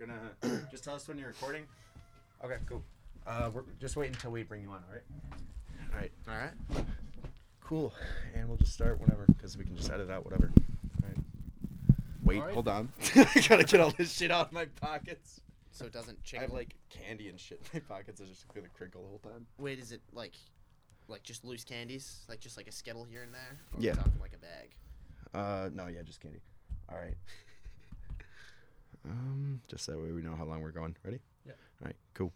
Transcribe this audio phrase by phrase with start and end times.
[0.00, 1.64] gonna just tell us when you're recording.
[2.44, 2.82] Okay, cool.
[3.26, 4.82] Uh, we're just wait until we bring you on.
[4.88, 5.02] All right.
[5.92, 6.12] All right.
[6.74, 6.84] All right.
[7.60, 7.92] Cool.
[8.34, 10.50] And we'll just start whenever, because we can just edit out whatever.
[11.02, 11.16] All right.
[12.24, 12.54] Wait, All right.
[12.54, 12.88] hold on.
[13.14, 15.40] I gotta get all this shit out of my pockets.
[15.72, 18.20] So it doesn't change I have like candy and shit in my pockets.
[18.20, 19.46] It's just gonna crinkle the whole time.
[19.58, 20.32] Wait, is it like,
[21.08, 23.58] like just loose candies, like just like a skittle here and there?
[23.74, 23.92] Or are Yeah.
[23.94, 24.70] talking like a bag.
[25.32, 26.40] Uh, no, yeah, just candy.
[26.88, 27.14] All right.
[29.04, 30.96] Um, just that way we know how long we're going.
[31.04, 31.20] Ready?
[31.46, 31.52] Yeah.
[31.82, 31.96] All right.
[32.14, 32.32] Cool.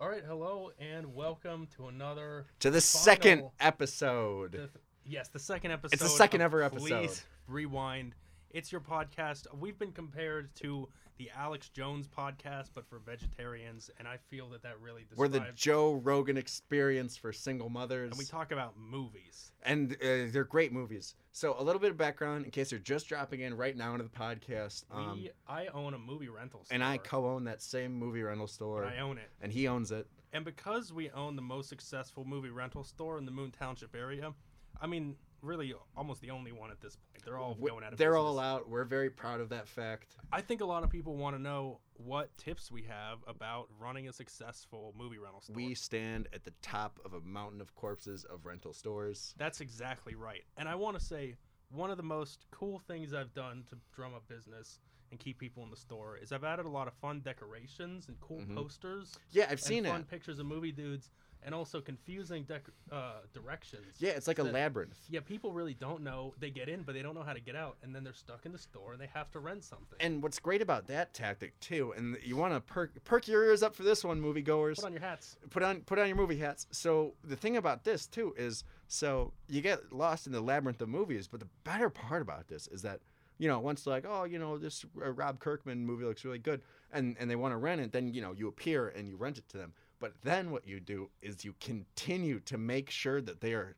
[0.00, 2.46] All right, hello and welcome to another.
[2.60, 4.52] To the second Final- episode.
[4.52, 4.70] The,
[5.06, 5.92] yes, the second episode.
[5.94, 6.88] It's the second of ever episode.
[6.88, 8.14] Please rewind.
[8.52, 9.46] It's your podcast.
[9.58, 14.62] We've been compared to the Alex Jones podcast, but for vegetarians, and I feel that
[14.62, 15.18] that really describes.
[15.18, 18.10] We're the Joe Rogan experience for single mothers.
[18.10, 19.52] and we talk about movies.
[19.64, 21.14] and uh, they're great movies.
[21.32, 24.04] So a little bit of background in case you're just dropping in right now into
[24.04, 24.84] the podcast.
[24.90, 28.46] Um, we, I own a movie rental store, and I co-own that same movie rental
[28.48, 29.30] store, and I own it.
[29.40, 30.06] and he owns it.
[30.34, 34.34] And because we own the most successful movie rental store in the Moon Township area,
[34.80, 37.24] I mean, really almost the only one at this point.
[37.24, 38.22] They're all going out of They're business.
[38.26, 38.68] all out.
[38.68, 40.16] We're very proud of that fact.
[40.32, 44.08] I think a lot of people want to know what tips we have about running
[44.08, 45.56] a successful movie rental store.
[45.56, 49.34] We stand at the top of a mountain of corpses of rental stores.
[49.36, 50.42] That's exactly right.
[50.56, 51.36] And I want to say
[51.70, 54.78] one of the most cool things I've done to drum up business
[55.10, 58.18] and keep people in the store is I've added a lot of fun decorations and
[58.20, 58.54] cool Mhm.
[58.54, 60.08] posters Yeah, I've seen fun it.
[60.08, 61.10] pictures of movie dudes
[61.44, 63.96] and also confusing dec- uh, directions.
[63.98, 64.98] Yeah, it's like a that- labyrinth.
[65.08, 66.34] Yeah, people really don't know.
[66.38, 68.46] They get in, but they don't know how to get out, and then they're stuck
[68.46, 69.96] in the store and they have to rent something.
[70.00, 73.62] And what's great about that tactic too, and you want to perk perk your ears
[73.62, 74.76] up for this one, moviegoers.
[74.76, 75.36] Put on your hats.
[75.50, 76.66] put on put on your movie hats.
[76.70, 80.88] So the thing about this too is so you get lost in the labyrinth of
[80.88, 83.00] movies, but the better part about this is that
[83.38, 86.60] you know once like oh you know this uh, Rob Kirkman movie looks really good
[86.92, 89.38] and and they want to rent it, then you know you appear and you rent
[89.38, 89.72] it to them.
[90.02, 93.76] But then what you do is you continue to make sure that they are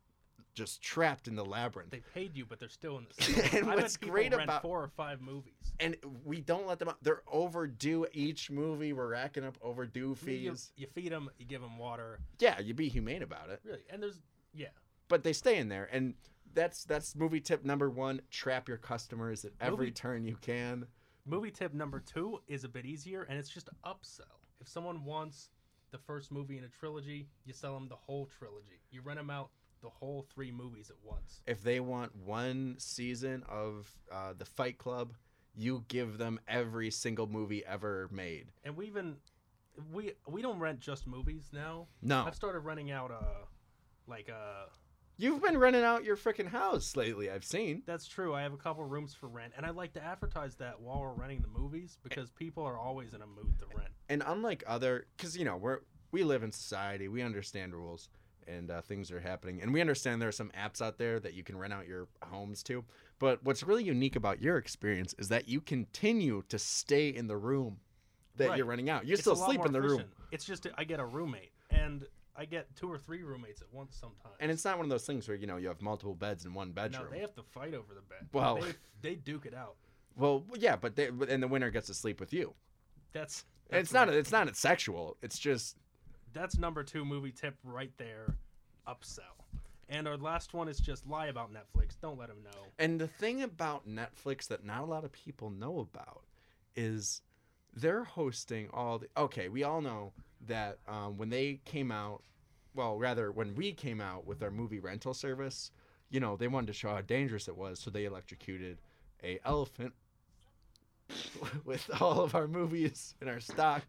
[0.54, 1.90] just trapped in the labyrinth.
[1.90, 3.50] They paid you, but they're still in the.
[3.58, 5.52] And I've what's great about- four or five movies.
[5.80, 6.96] and we don't let them out.
[7.02, 8.92] They're overdue each movie.
[8.92, 10.72] We're racking up overdue You, fees.
[10.76, 13.60] you feed them, you give them water, Yeah, you be humane about it.
[13.64, 13.84] really.
[13.90, 14.22] And there's
[14.54, 14.68] yeah,
[15.08, 16.14] but they stay in there and
[16.54, 20.86] that's that's movie tip number one trap your customers at every Movie- turn you can
[21.26, 24.38] Movie tip number two is a bit easier, and it's just upsell.
[24.60, 25.48] If someone wants
[25.94, 28.80] the first movie in a trilogy, you sell them the whole trilogy.
[28.90, 29.50] You rent them out
[29.80, 31.40] the whole three movies at once.
[31.46, 35.12] if they want one season of uh, the fight club
[35.56, 39.16] you give them every single movie ever made And we even
[39.92, 41.86] we we don't rent just movies now.
[42.02, 43.44] no I've started renting out uh
[44.08, 44.66] like uh
[45.16, 48.34] you've been renting out your freaking house lately i've seen that's true.
[48.34, 51.12] I have a couple rooms for rent, and I like to advertise that while we're
[51.12, 53.90] renting the movies because people are always in a mood to rent.
[54.08, 55.80] and unlike other because you know we're
[56.12, 58.08] we live in society we understand rules
[58.46, 61.32] and uh, things are happening and we understand there are some apps out there that
[61.34, 62.84] you can rent out your homes to
[63.18, 67.36] but what's really unique about your experience is that you continue to stay in the
[67.36, 67.78] room
[68.36, 68.58] that Right.
[68.58, 70.04] you're renting out you still sleep in the room.
[70.32, 72.04] It's just I get a roommate, and
[72.36, 74.34] I get two or three roommates at once sometimes.
[74.40, 76.54] and it's not one of those things where you know you have multiple beds in
[76.54, 78.28] one bedroom no, they have to fight over the bed.
[78.32, 78.72] Well- they,
[79.02, 79.76] they duke it out.
[80.16, 82.52] well yeah but they and the winner gets to sleep with you
[83.12, 84.16] That's, that's it's not right.
[84.16, 85.76] it's not sexual it's just
[86.32, 88.34] that's number two movie tip right there.
[88.88, 89.20] Upsell.
[89.88, 91.96] And our last one is just lie about Netflix.
[92.00, 92.58] Don't let them know.
[92.78, 96.24] And the thing about Netflix that not a lot of people know about
[96.74, 97.22] is
[97.76, 99.08] they're hosting all the.
[99.16, 100.12] Okay, we all know
[100.46, 102.22] that um, when they came out,
[102.74, 105.70] well, rather, when we came out with our movie rental service,
[106.10, 108.78] you know, they wanted to show how dangerous it was, so they electrocuted
[109.22, 109.92] a elephant
[111.64, 113.82] with all of our movies in our stock.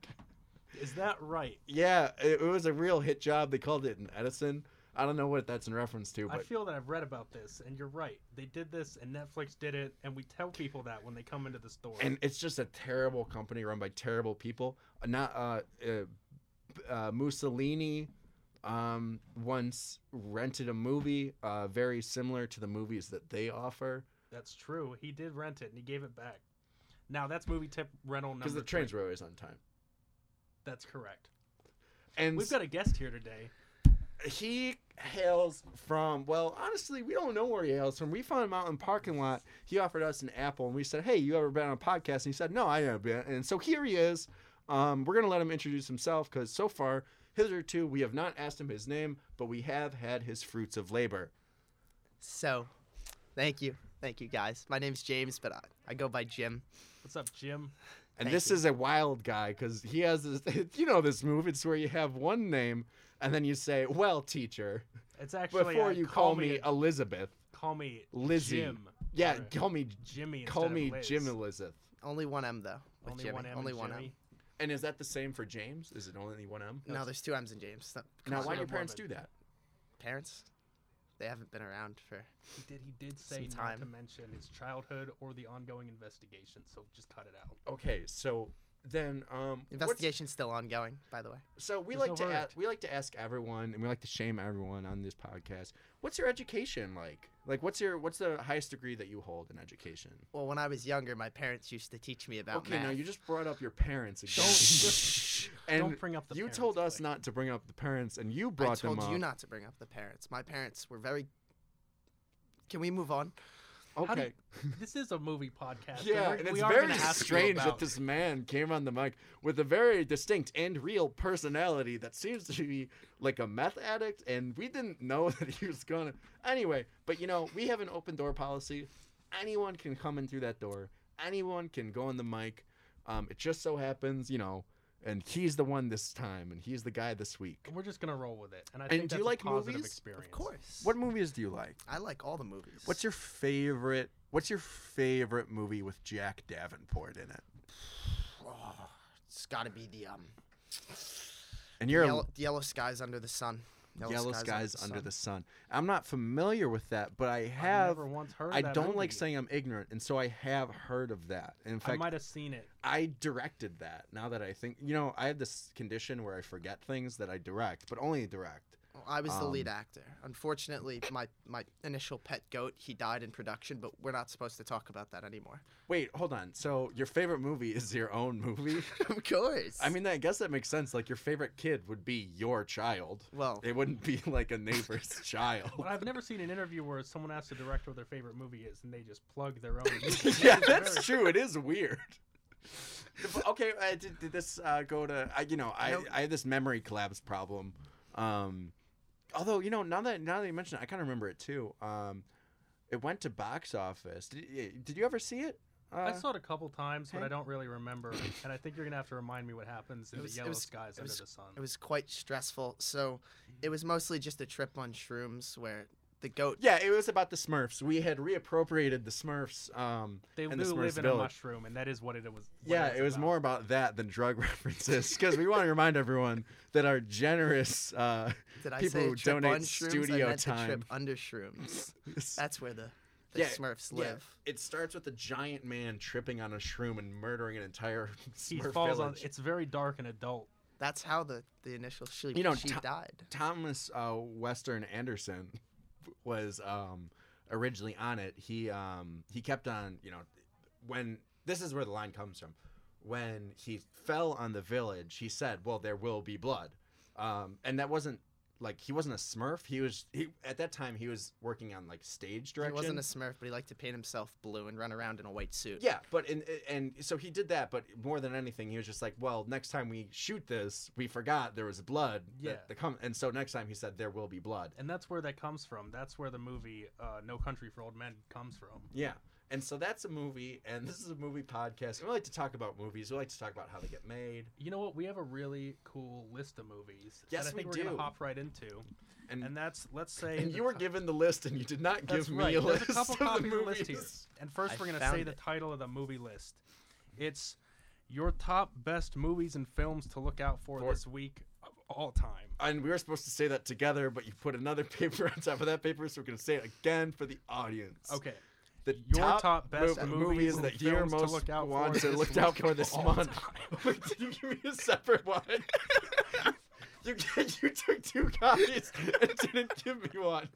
[0.82, 1.58] Is that right?
[1.68, 3.52] Yeah, it, it was a real hit job.
[3.52, 4.66] They called it an Edison.
[4.96, 7.62] I don't know what that's in reference to, I feel that I've read about this,
[7.66, 8.20] and you're right.
[8.36, 11.46] They did this, and Netflix did it, and we tell people that when they come
[11.48, 11.98] into the store.
[12.02, 14.78] and it's just a terrible company run by terrible people.
[15.04, 18.08] Uh, Not uh, uh, uh, Mussolini
[18.64, 24.56] um, once rented a movie uh, very similar to the movies that they offer That's
[24.56, 24.96] true.
[25.00, 26.40] He did rent it, and he gave it back.
[27.10, 28.44] Now that's movie tip rental number.
[28.44, 29.58] because the trains were always on time.
[30.64, 31.30] That's correct.
[32.18, 33.50] And We've got a guest here today.
[34.26, 38.54] He hails from well honestly we don't know where he hails from we found him
[38.54, 41.36] out in the parking lot he offered us an apple and we said hey you
[41.38, 43.84] ever been on a podcast and he said no i haven't been and so here
[43.84, 44.28] he is
[44.68, 48.34] um, we're going to let him introduce himself because so far hitherto we have not
[48.38, 51.30] asked him his name but we have had his fruits of labor
[52.22, 52.68] So,
[53.36, 53.76] thank you.
[54.02, 54.66] Thank you, guys.
[54.70, 56.62] My name's James, but I, I go by Jim.
[57.04, 57.72] What's up, Jim?
[58.18, 58.56] And Thank this you.
[58.56, 60.42] is a wild guy because he has this.
[60.76, 61.48] You know this move.
[61.48, 62.86] It's where you have one name
[63.22, 64.84] and then you say, "Well, teacher,"
[65.20, 67.30] It's actually before uh, you call, me Elizabeth.
[67.52, 68.58] call me Lizzie.
[68.62, 68.80] Jim.
[69.14, 70.44] Yeah, call me Jimmy.
[70.44, 70.92] call me.
[71.02, 71.74] Jim Elizabeth.
[72.04, 72.78] Only one M though.
[73.10, 73.36] Only Jimmy.
[73.36, 73.58] one M.
[73.58, 74.06] Only and one Jimmy.
[74.06, 74.12] M.
[74.60, 75.92] And is that the same for James?
[75.96, 76.82] Is it only one M?
[76.88, 77.94] No, there's two M's in James.
[78.28, 79.30] Now, why do your the parents do that?
[80.00, 80.44] Parents,
[81.20, 82.24] they haven't been around for.
[82.56, 82.82] He did.
[82.84, 83.80] He did say not time.
[83.80, 86.62] to mention his childhood or the ongoing investigation.
[86.74, 87.74] So just cut it out.
[87.74, 88.50] Okay, so
[88.92, 91.38] then um, Investigation's still ongoing, by the way.
[91.58, 94.02] So we There's like no to a- we like to ask everyone, and we like
[94.02, 95.74] to shame everyone on this podcast.
[96.02, 97.30] What's your education like?
[97.48, 100.12] Like, what's your what's the highest degree that you hold in education?
[100.34, 102.84] Well, when I was younger, my parents used to teach me about okay, math.
[102.84, 104.46] now you just brought up your parents again.
[104.46, 106.36] Don't and don't bring up the.
[106.36, 107.04] you parents, told us Blake.
[107.04, 109.48] not to bring up the parents, and you brought I told them you not to
[109.48, 110.30] bring up the parents.
[110.32, 111.28] My parents were very.
[112.70, 113.32] Can we move on?
[113.98, 114.34] Okay.
[114.80, 116.06] This is a movie podcast.
[116.06, 119.64] Yeah, and we it's very strange that this man came on the mic with a
[119.64, 122.90] very distinct and real personality that seems to be
[123.20, 126.14] like a meth addict, and we didn't know that he was gonna.
[126.46, 128.88] Anyway, but you know, we have an open door policy.
[129.42, 130.90] Anyone can come in through that door.
[131.26, 132.66] Anyone can go on the mic.
[133.08, 134.66] Um, it just so happens, you know,
[135.06, 137.70] and he's the one this time, and he's the guy this week.
[137.74, 139.46] We're just gonna roll with it, and I And think do that's you like a
[139.46, 139.86] positive movies?
[139.92, 140.26] experience.
[140.26, 140.82] Of course.
[140.84, 141.76] What movies do you like?
[141.88, 142.82] I like all the movies.
[142.86, 144.10] What's your favorite?
[144.32, 147.44] What's your favorite movie with Jack Davenport in it?
[148.46, 148.74] Oh,
[149.28, 150.22] it's got to be the um.
[151.80, 153.62] And you're a- yellow, yellow skies under the sun.
[154.10, 155.04] Yellow, Skies, Under Sun.
[155.04, 155.46] the Sun.
[155.72, 157.90] I'm not familiar with that, but I have.
[157.90, 158.54] never once heard.
[158.54, 161.56] I of that don't like saying I'm ignorant, and so I have heard of that.
[161.66, 162.68] In fact, I might have seen it.
[162.84, 164.06] I directed that.
[164.12, 167.30] Now that I think, you know, I have this condition where I forget things that
[167.30, 168.78] I direct, but only direct.
[169.08, 170.04] I was the lead Um, actor.
[170.24, 174.64] Unfortunately, my my initial pet goat he died in production, but we're not supposed to
[174.64, 175.62] talk about that anymore.
[175.88, 176.52] Wait, hold on.
[176.54, 178.82] So your favorite movie is your own movie?
[179.10, 179.78] of course.
[179.82, 180.94] I mean, I guess that makes sense.
[180.96, 183.24] Like your favorite kid would be your child.
[183.32, 185.70] well, It wouldn't be like a neighbor's child.
[185.78, 188.62] But I've never seen an interview where someone asks the director what their favorite movie
[188.64, 189.86] is, and they just plug their own.
[190.04, 190.32] movie.
[190.42, 191.28] yeah, that's very- true.
[191.28, 192.00] It is weird.
[193.48, 195.30] Okay, uh, did, did this uh, go to?
[195.38, 196.06] I, you know, I, Nope.
[196.12, 197.74] I have this memory collapse problem.
[198.16, 198.72] Um,
[199.34, 201.40] although you know, now that now that you mention it, I kind of remember it
[201.40, 201.74] too.
[201.82, 202.24] Um,
[202.92, 204.28] it went to box office.
[204.30, 205.60] Did, did you ever see it?
[205.94, 208.14] Uh, I saw it a couple times, but I don't really remember.
[208.44, 210.50] And I think you're gonna have to remind me what happens in was- the yellow
[210.50, 211.46] was- skies it under was- the sun.
[211.56, 212.76] it was quite stressful.
[212.80, 213.22] So,
[213.62, 215.88] it was mostly just a trip on shrooms where
[216.22, 216.58] the goat.
[216.60, 217.82] yeah, it was about the Smurfs.
[217.82, 219.76] We had reappropriated the Smurfs.
[219.78, 222.24] Um, they and do the Smurfs live in a mushroom, and that is what it
[222.24, 222.34] was.
[222.64, 223.22] what Yeah, it was about.
[223.26, 227.94] more about that than drug references because we want to remind everyone that our generous
[227.94, 228.32] uh,
[228.64, 229.90] Did I people say a who trip donate on shrooms?
[229.90, 230.66] studio I meant time.
[230.68, 231.94] Trip under shrooms.
[232.36, 232.90] That's where the,
[233.34, 234.00] the Yeah, Smurfs yeah.
[234.00, 234.36] live.
[234.46, 238.10] It starts with a giant man tripping on a shroom and murdering an entire
[238.50, 239.10] He Smurf falls on.
[239.12, 239.24] village.
[239.26, 240.48] It's very dark and adult.
[240.80, 243.14] That's how the the initial sheep, You know, sheep Tom- died.
[243.30, 245.48] Thomas uh, Western Anderson
[246.24, 247.10] was um,
[247.52, 248.34] originally on it.
[248.38, 250.22] He um, he kept on, you know,
[250.88, 252.54] when this is where the line comes from.
[253.04, 256.72] When he fell on the village, he said, "Well, there will be blood,"
[257.18, 258.20] um, and that wasn't
[258.60, 259.66] like he wasn't a Smurf.
[259.66, 262.76] He was he at that time he was working on like stage direction.
[262.76, 265.26] He wasn't a Smurf, but he liked to paint himself blue and run around in
[265.26, 265.80] a white suit.
[265.82, 269.02] Yeah, but in, and so he did that, but more than anything, he was just
[269.02, 272.24] like, well, next time we shoot this, we forgot there was blood.
[272.42, 272.56] that- Yeah.
[272.68, 274.72] that come, and so next time he said there will be blood.
[274.78, 275.90] And that's where that comes from.
[275.92, 278.82] That's where the movie uh, No Country for Old Men comes from.
[278.94, 279.14] Yeah,
[279.52, 282.00] and so that's a movie, and this is a movie podcast.
[282.00, 283.12] And we like to talk about movies.
[283.12, 284.96] We like to talk about how they get made, You know what?
[284.96, 287.24] We have a really cool list of movies.
[287.30, 287.90] Yes, that I think we are do.
[287.92, 288.84] gonna hop right into.
[289.30, 290.38] and And that's let's say.
[290.38, 292.48] and the you were ti- given the list, and you did not That's give right.
[292.54, 293.66] me a There's list a couple of the copies the movies.
[293.80, 294.00] list here.
[294.42, 296.56] And first, I we're gonna found say the title of the movie list.
[297.18, 297.58] It's
[298.10, 302.12] your top best movies and films to look out for For- this week of all
[302.12, 302.30] time.
[302.60, 305.60] And we were supposed to say that together, but you put another paper on top
[305.60, 308.12] of that paper, so we're gonna say it again for the audience.
[308.14, 308.34] Okay.
[308.86, 311.70] The Your top best mov- movies movies that you're films to most look out for
[311.70, 313.30] want to look out for this month.
[313.86, 315.42] Wait, Did you give me a separate one?
[317.04, 320.48] you you took two copies and didn't give me one.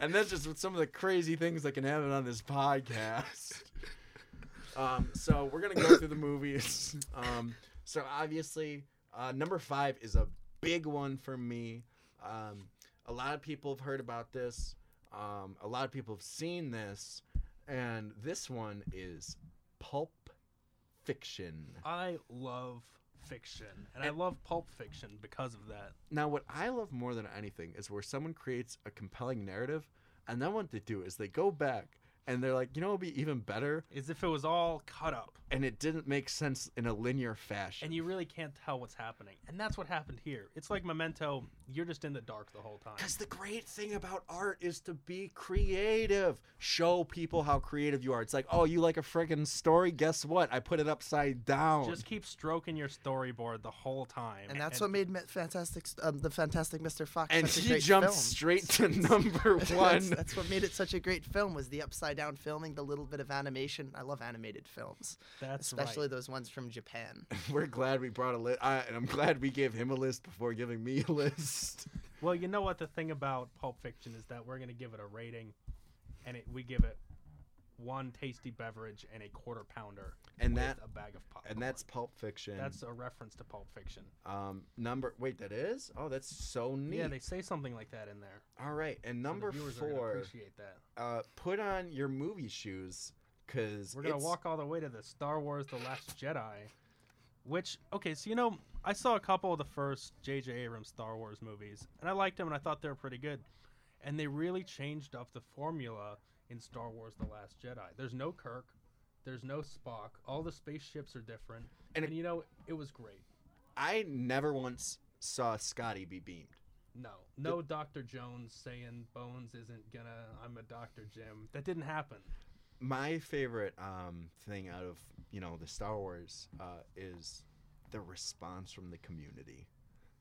[0.00, 3.62] and that's just with some of the crazy things that can happen on this podcast.
[4.76, 6.94] Um, so we're gonna go through the movies.
[7.14, 7.54] Um,
[7.84, 8.84] so obviously,
[9.16, 10.26] uh, number five is a
[10.60, 11.84] big one for me.
[12.22, 12.68] Um,
[13.06, 14.74] a lot of people have heard about this.
[15.12, 17.22] Um, a lot of people have seen this,
[17.68, 19.36] and this one is
[19.78, 20.12] Pulp
[21.04, 21.66] Fiction.
[21.84, 22.82] I love
[23.26, 25.92] fiction, and I love Pulp Fiction because of that.
[26.10, 29.88] Now, what I love more than anything is where someone creates a compelling narrative,
[30.28, 33.00] and then what they do is they go back and they're like, you know, it'd
[33.00, 35.32] be even better, is if it was all cut up.
[35.48, 37.86] and it didn't make sense in a linear fashion.
[37.86, 39.36] And you really can't tell what's happening.
[39.46, 40.48] And that's what happened here.
[40.56, 42.94] It's like Memento, you're just in the dark the whole time.
[42.96, 46.40] Because the great thing about art is to be creative.
[46.58, 48.22] Show people how creative you are.
[48.22, 49.92] It's like, oh, you like a friggin' story?
[49.92, 50.52] Guess what?
[50.52, 51.88] I put it upside down.
[51.88, 54.46] Just keep stroking your storyboard the whole time.
[54.50, 57.06] And that's what made Ma- Fantastic, um, the Fantastic Mr.
[57.06, 58.16] Fox and such a he great jumped film.
[58.18, 60.10] straight to number that's, one.
[60.10, 63.04] that's what made it such a great film was the upside down filming, the little
[63.04, 63.92] bit of animation.
[63.94, 66.10] I love animated films, That's especially right.
[66.10, 67.26] those ones from Japan.
[67.52, 70.52] We're glad we brought a list, and I'm glad we gave him a list before
[70.54, 71.86] giving me a list.
[72.20, 75.00] Well, you know what the thing about Pulp Fiction is that we're gonna give it
[75.00, 75.52] a rating,
[76.24, 76.96] and it, we give it
[77.78, 81.52] one tasty beverage and a quarter pounder, And that- a bag of popcorn.
[81.52, 82.56] And that's Pulp Fiction.
[82.56, 84.04] that's a reference to Pulp Fiction.
[84.24, 85.14] um number.
[85.18, 85.90] Wait, that is?
[85.96, 86.98] Oh, that's so neat.
[86.98, 88.42] Yeah, they say something like that in there.
[88.60, 90.10] All right, and so number are four.
[90.12, 90.78] appreciate that.
[90.96, 93.12] Uh, put on your movie shoes,
[93.46, 96.70] cause We're gonna walk all the way to the Star Wars: The Last Jedi,
[97.44, 100.52] which okay, so you know I saw a couple of the first J.J.
[100.52, 103.40] Abrams Star Wars movies, and I liked them, and I thought they were pretty good,
[104.00, 106.18] and they really changed up the formula
[106.50, 107.88] in Star Wars: The Last Jedi.
[107.96, 108.66] There's no Kirk,
[109.24, 110.10] there's no Spock.
[110.26, 113.22] All the spaceships are different, And and, it- you know it was great.
[113.76, 116.48] I never once saw Scotty be beamed.
[116.94, 120.24] No, no Doctor Jones saying Bones isn't gonna.
[120.44, 121.48] I'm a Doctor Jim.
[121.52, 122.18] That didn't happen.
[122.80, 124.98] my favorite um, thing out of
[125.30, 127.42] you know the Star Wars uh, is
[127.90, 129.66] the response from the community.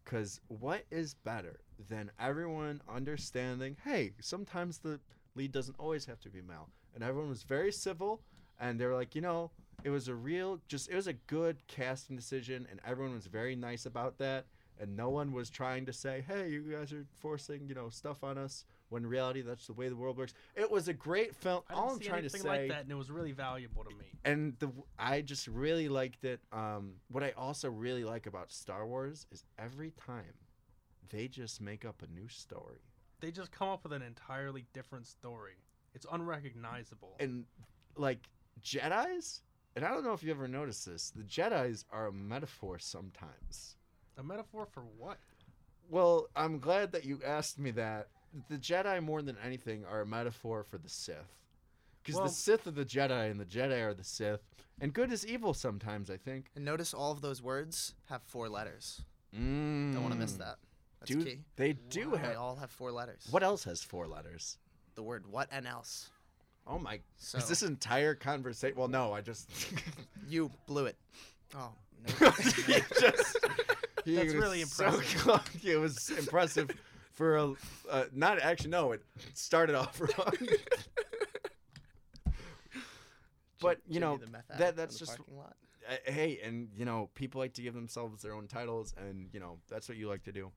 [0.03, 3.75] Because what is better than everyone understanding?
[3.84, 5.00] Hey, sometimes the
[5.36, 8.22] lead doesn't always have to be male, and everyone was very civil,
[8.60, 9.51] and they were like, you know,
[9.84, 13.56] it was a real, just it was a good casting decision, and everyone was very
[13.56, 14.46] nice about that,
[14.80, 18.24] and no one was trying to say, hey, you guys are forcing you know stuff
[18.24, 18.65] on us.
[18.89, 20.34] When in reality, that's the way the world works.
[20.56, 21.63] It was a great film.
[21.70, 24.06] I All I'm trying to say, like that, and it was really valuable to me.
[24.24, 26.39] and the I just really liked it.
[26.54, 30.34] Um, what I also really like about Star Wars is every time
[31.10, 32.80] they just make up a new story,
[33.25, 35.55] they just come up with an entirely different story.
[35.96, 37.15] It's unrecognizable.
[37.20, 37.46] and
[37.98, 38.20] like
[38.63, 39.41] Jedi's.
[39.75, 41.10] And I don't know if you ever noticed this.
[41.10, 43.77] The Jedi's are a metaphor sometimes.
[44.17, 45.17] a metaphor for what?
[45.89, 48.10] Well, I'm glad that you asked me that.
[48.50, 51.15] The Jedi, more than anything, are a metaphor for the Sith.
[52.03, 54.41] Because Well- the Sith are the Jedi, and the Jedi are the Sith.
[54.79, 56.51] And good is evil sometimes, I think.
[56.55, 59.01] And notice all of those words have four letters.
[59.34, 59.94] Mm.
[59.94, 60.60] Don't want to miss that.
[60.99, 61.39] That's Do key.
[61.55, 62.19] they do Wow.
[62.23, 63.27] They all have four letters.
[63.31, 64.57] what else has four letters?
[64.95, 66.09] The word what and else.
[66.67, 66.99] Oh my!
[67.17, 68.75] So Is this entire conversation?
[68.77, 69.49] Well, no, I just.
[70.27, 70.95] you blew it.
[71.55, 71.71] Oh
[72.21, 72.29] no.
[72.31, 73.37] He just-
[74.05, 75.03] he That's was really impressive.
[75.21, 75.39] close.
[75.63, 76.69] it was impressive
[77.13, 77.53] for a
[77.89, 78.91] uh, not actually no.
[78.93, 79.01] It
[79.33, 80.47] started off wrong.
[83.61, 84.19] but you know
[84.57, 88.47] that that's just uh, hey, and you know people like to give themselves their own
[88.47, 90.51] titles, and you know that's what you like to do.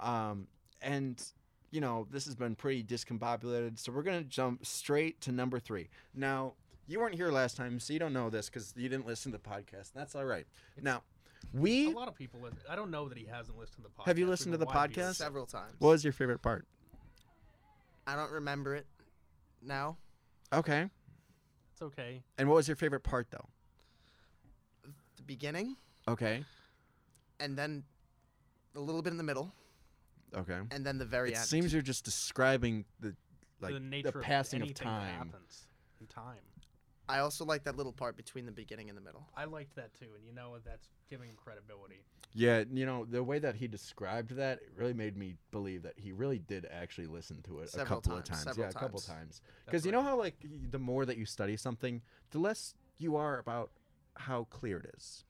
[0.00, 0.46] Um,
[0.82, 1.22] and
[1.70, 5.88] you know this has been pretty discombobulated, so we're gonna jump straight to number three.
[6.14, 6.54] Now
[6.86, 9.38] you weren't here last time, so you don't know this because you didn't listen to
[9.38, 9.92] the podcast.
[9.92, 10.46] And that's all right.
[10.80, 11.02] Now
[11.52, 11.90] we.
[11.92, 12.40] A lot of people.
[12.40, 12.58] Listen.
[12.68, 14.06] I don't know that he hasn't listened to the podcast.
[14.06, 15.14] Have you listened to the podcast?
[15.16, 15.74] Several times.
[15.78, 16.66] What was your favorite part?
[18.06, 18.86] I don't remember it
[19.62, 19.96] now.
[20.52, 20.88] Okay.
[21.72, 22.22] It's okay.
[22.38, 23.48] And what was your favorite part though?
[25.16, 26.44] The beginning, Okay.
[27.40, 27.82] and then
[28.76, 29.52] a little bit in the middle,
[30.36, 30.58] Okay.
[30.70, 31.44] and then the very It end.
[31.46, 33.14] seems you're just describing the
[33.60, 35.14] like the nature the of passing of anything that time.
[35.28, 35.66] happens
[36.00, 36.38] in time.
[37.08, 39.28] I also like that little part between the beginning and the middle.
[39.36, 42.02] I liked that too, and you know that's giving him credibility.
[42.32, 45.94] Yeah, you know the way that he described that it really made me believe that
[45.96, 48.58] he really did actually listen to it a Several couple of times, times.
[48.58, 49.06] Yeah, a couple times.
[49.06, 49.42] times.
[49.66, 50.36] Because you know how like
[50.70, 52.00] the more that you study something,
[52.30, 53.70] the less you are about
[54.16, 55.24] how clear it is.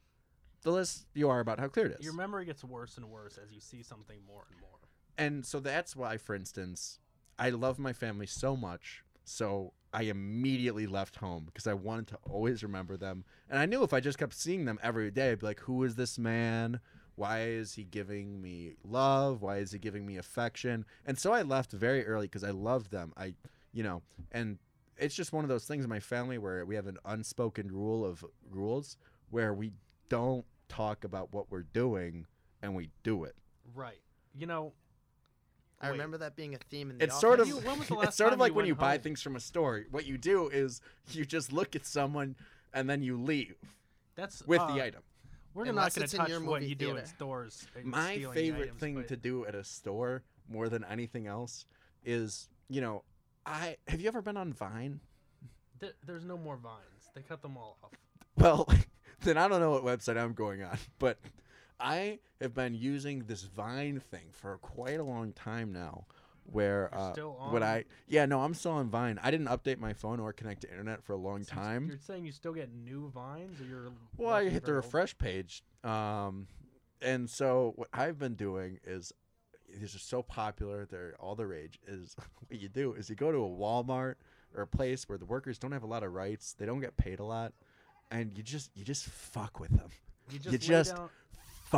[0.63, 2.05] The less you are about how clear it is.
[2.05, 4.74] Your memory gets worse and worse as you see something more and more.
[5.17, 6.99] And so that's why, for instance,
[7.39, 9.03] I love my family so much.
[9.25, 13.25] So I immediately left home because I wanted to always remember them.
[13.49, 15.85] And I knew if I just kept seeing them every day, I'd be like, who
[15.85, 16.81] is this man?
[17.15, 19.41] Why is he giving me love?
[19.41, 20.85] Why is he giving me affection?
[21.07, 23.13] And so I left very early because I loved them.
[23.17, 23.35] I,
[23.73, 24.03] you know,
[24.33, 24.59] and
[24.99, 28.05] it's just one of those things in my family where we have an unspoken rule
[28.05, 28.97] of rules
[29.31, 29.73] where we
[30.09, 32.27] don't talk about what we're doing
[32.63, 33.37] and we do it.
[33.75, 34.01] Right.
[34.37, 34.73] You know.
[35.85, 37.89] I wait, remember that being a theme in the It's sort of You- when was
[37.89, 39.85] the it's sort of like when went you buy things from a store.
[39.91, 42.37] What you do is you just look at someone
[42.73, 43.55] and then you leave
[44.17, 45.03] That's with uh, the item.
[45.55, 47.09] We're Unless not going it's to in touch your what movie you do in theater.
[47.09, 47.67] stores.
[47.85, 51.67] My favorite items, thing but to do at a store more than anything else
[52.05, 53.05] is, you know,
[53.47, 54.99] I have you ever been on Vine?
[55.81, 57.11] Th- there's no more vines.
[57.15, 57.91] They cut them all off.
[58.37, 58.69] Well,
[59.23, 61.19] then I don't know what website I'm going on, but
[61.81, 66.07] I have been using this Vine thing for quite a long time now.
[66.53, 67.69] Where uh, still what on?
[67.69, 69.19] I yeah no I'm still on Vine.
[69.23, 71.87] I didn't update my phone or connect to internet for a long So time.
[71.89, 75.63] You're saying you still get new vines, or you're Well, I hit the refresh page,
[75.83, 76.47] um,
[77.01, 79.13] and so what I've been doing is
[79.81, 80.85] these are so popular.
[80.85, 81.79] They're all the rage.
[81.87, 82.15] Is
[82.49, 84.17] what you do is you go to a Walmart
[84.55, 86.53] or a place where the workers don't have a lot of rights.
[86.53, 87.55] They don't get paid a lot,
[88.11, 89.89] and you just you just fuck with them.
[90.29, 91.09] You you just, lay just down-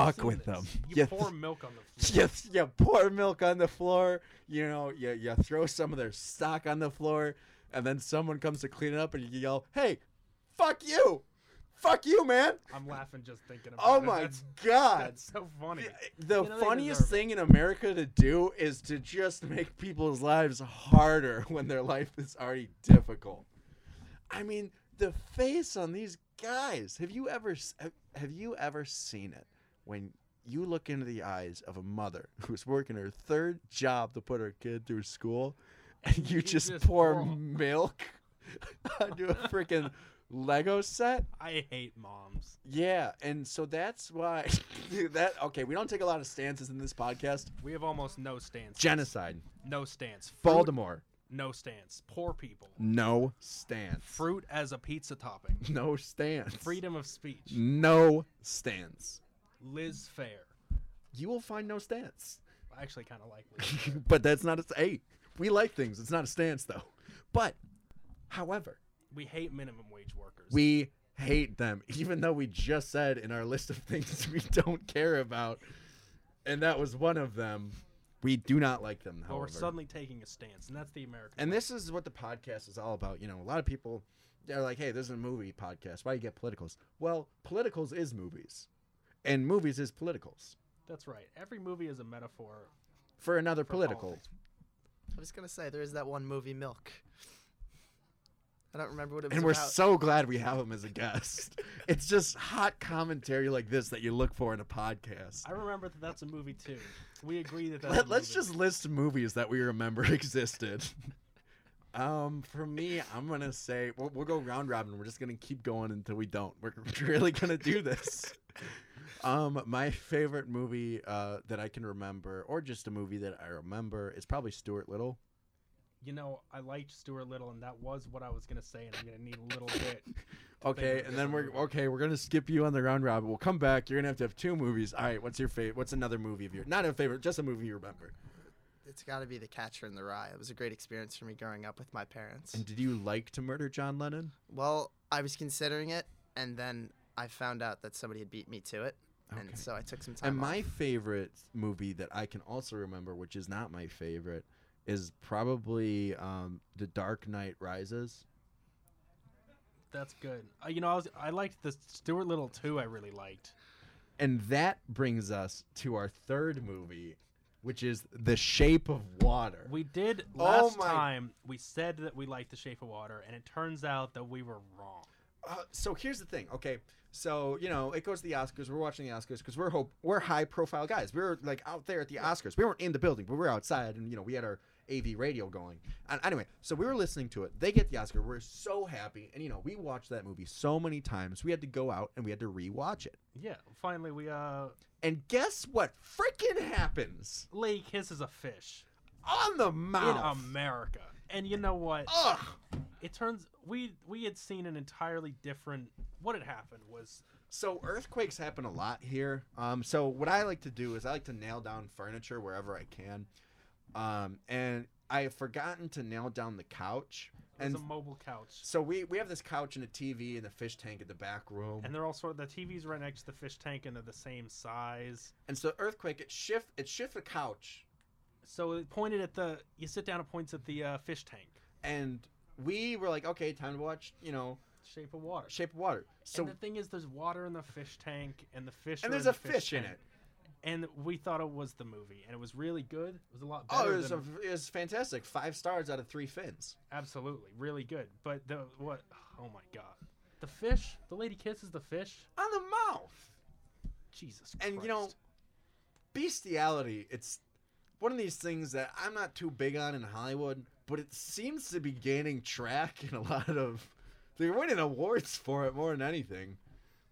[0.04, 0.46] Fuck with this.
[0.46, 0.66] them.
[0.88, 2.22] You You pour milk on the floor.
[2.22, 4.20] Yes, you pour milk on the floor.
[4.48, 7.34] You know, you, you throw some of their stock on the floor,
[7.72, 9.98] and then someone comes to clean it up, and you yell, "Hey,
[10.56, 11.22] fuck you,
[11.74, 13.98] fuck you, man!" I'm laughing just thinking about Oh it.
[13.98, 15.00] Oh my That's, god!
[15.00, 15.86] that's so funny.
[16.18, 20.20] The, the You know, funniest thing in America to do is to just make people's
[20.20, 23.44] lives harder when their life is already difficult.
[24.30, 26.96] I mean, the face on these guys.
[27.00, 29.46] Have you ever have- have you ever seen it
[29.86, 30.10] when
[30.44, 34.40] you look into the eyes of a mother who's working her third job to put
[34.40, 35.56] her kid through school
[36.04, 38.02] and you You just, just pour pour- milk
[39.00, 39.90] onto a freaking
[40.30, 41.24] Lego set?
[41.40, 42.58] I hate moms.
[42.68, 44.46] Yeah, and so that's why
[45.12, 45.62] that okay.
[45.64, 47.46] We don't take a lot of stances in this podcast.
[47.62, 48.76] We have almost no stance.
[48.78, 50.32] Genocide, No stance.
[50.42, 52.02] Fruit, Baltimore, No stance.
[52.08, 52.68] Poor people.
[52.78, 54.04] no stance.
[54.04, 55.56] Fruit as a pizza topping.
[55.68, 56.54] no stance.
[56.56, 57.52] Freedom of speech.
[57.52, 59.20] No stance.
[59.62, 60.78] Liz Phair.
[61.14, 62.40] You will find no stance.
[62.76, 63.66] I actually kind of like Liz.
[63.70, 64.02] Phair.
[64.06, 65.00] but that's not a hey.
[65.38, 65.98] We like things.
[66.00, 66.82] It's not a stance though.
[67.32, 67.54] But,
[68.28, 68.78] however,
[69.14, 70.46] we hate minimum wage workers.
[70.52, 74.86] we hate them, even though we just said in our list of things we don't
[74.86, 75.60] care about,
[76.44, 77.72] and that was one of them.
[78.22, 79.18] We do not like them.
[79.20, 81.34] but However, we're suddenly taking a stance, and that's the American.
[81.38, 81.56] And way.
[81.58, 83.20] this is what the podcast is all about.
[83.20, 84.02] You know, a lot of people
[84.46, 86.04] they're like, "Hey, this is a movie podcast.
[86.04, 88.68] Why do you get politicals?" Well, politicals is movies,
[89.26, 90.56] and movies is politicals
[90.88, 91.26] That's right.
[91.36, 92.54] Every movie is a metaphor.
[93.18, 94.08] for another for political.
[94.10, 94.28] politics.
[95.16, 96.92] I was gonna say there is that one movie, Milk.
[98.74, 99.70] I don't remember what it was And we're about.
[99.70, 101.58] so glad we have him as a guest.
[101.88, 105.44] it's just hot commentary like this that you look for in a podcast.
[105.48, 106.76] I remember that that's a movie too.
[107.24, 110.84] We agree that that's Let, a let's just list movies that we remember existed.
[111.94, 114.98] um, for me, I'm gonna say we'll, we'll go round robin.
[114.98, 116.52] We're just gonna keep going until we don't.
[116.60, 118.34] We're really gonna do this.
[119.24, 123.48] Um, my favorite movie uh, that I can remember, or just a movie that I
[123.48, 125.18] remember, is probably Stuart Little.
[126.04, 128.96] You know, I liked Stuart Little, and that was what I was gonna say, and
[129.00, 130.02] I'm gonna need a little bit.
[130.64, 131.88] Okay, and then we're okay.
[131.88, 133.28] We're gonna skip you on the round robin.
[133.28, 133.88] We'll come back.
[133.88, 134.94] You're gonna have to have two movies.
[134.94, 135.22] All right.
[135.22, 135.76] What's your favorite?
[135.76, 136.66] What's another movie of yours?
[136.66, 138.12] Not a favorite, just a movie you remember.
[138.88, 140.28] It's got to be The Catcher in the Rye.
[140.32, 142.54] It was a great experience for me growing up with my parents.
[142.54, 144.30] And did you like to murder John Lennon?
[144.52, 148.60] Well, I was considering it, and then I found out that somebody had beat me
[148.60, 148.96] to it,
[149.32, 149.40] Okay.
[149.40, 150.28] and so I took some time.
[150.30, 150.66] And my off.
[150.78, 154.44] favorite movie that I can also remember, which is not my favorite,
[154.86, 158.24] is probably um, The Dark Knight Rises.
[159.92, 160.44] That's good.
[160.64, 162.78] Uh, you know, I was I liked the Stuart Little too.
[162.78, 163.52] I really liked.
[164.18, 167.16] And that brings us to our third movie,
[167.62, 169.66] which is The Shape of Water.
[169.70, 171.30] We did Oh last my- time.
[171.46, 174.42] We said that we liked The Shape of Water, and it turns out that we
[174.42, 175.04] were wrong.
[175.46, 176.78] Uh, so here's the thing, okay?
[177.10, 178.68] So you know, it goes to the Oscars.
[178.68, 181.14] We're watching the Oscars because we're hope we're high profile guys.
[181.14, 182.56] We were like out there at the Oscars.
[182.56, 184.58] We weren't in the building, but we were outside, and you know, we had our
[184.90, 185.78] AV radio going.
[186.08, 187.58] And anyway, so we were listening to it.
[187.58, 188.20] They get the Oscar.
[188.22, 191.42] We're so happy, and you know, we watched that movie so many times.
[191.42, 193.16] We had to go out and we had to rewatch it.
[193.34, 193.56] Yeah.
[193.80, 194.66] Finally, we uh,
[195.02, 195.94] And guess what?
[196.00, 198.84] Freaking happens Lady kisses a fish
[199.24, 200.44] on the mouth in.
[200.50, 202.06] America, and you know what?
[202.14, 202.38] Ugh.
[203.02, 205.88] It turns we we had seen an entirely different.
[206.22, 209.44] What had happened was So earthquakes happen a lot here.
[209.56, 212.76] Um, so what I like to do is I like to nail down furniture wherever
[212.76, 213.26] I can.
[213.94, 217.30] Um, and I have forgotten to nail down the couch.
[217.58, 220.36] it was And a mobile couch, so we, we have this couch and a TV
[220.36, 221.82] and a fish tank in the back room.
[221.84, 224.02] and they're all sort of the TV's right next to the fish tank, and they're
[224.02, 225.32] the same size.
[225.48, 227.85] And so earthquake it shift it shift the couch
[228.46, 229.58] So it pointed at the.
[229.76, 231.48] You sit down, it points at the uh, fish tank.
[231.84, 232.20] and
[232.64, 234.56] we were like, okay, time to watch, you know,
[234.94, 235.46] Shape of Water.
[235.50, 236.04] Shape of Water.
[236.24, 239.02] So and the thing is, there's water in the fish tank, and the fish.
[239.04, 239.98] and there's a the fish in it.
[240.64, 243.14] And we thought it was the movie, and it was really good.
[243.16, 243.92] It was a lot Oh, better.
[243.92, 245.24] it was, than, a, it was fantastic.
[245.26, 246.76] Five stars out of three fins.
[246.92, 248.06] absolutely really good.
[248.24, 249.02] But the what?
[249.38, 249.94] Oh my god,
[250.40, 250.96] the fish.
[251.10, 252.26] The lady kisses the fish.
[252.38, 253.30] On the mouth.
[254.10, 254.56] Jesus.
[254.62, 255.10] And, you know,
[256.14, 257.40] bestiality it's
[257.98, 261.68] one of these things that i'm not too big on in hollywood but it seems
[261.70, 263.86] to be gaining track in a lot of
[264.38, 266.58] They're winning awards for it more than anything.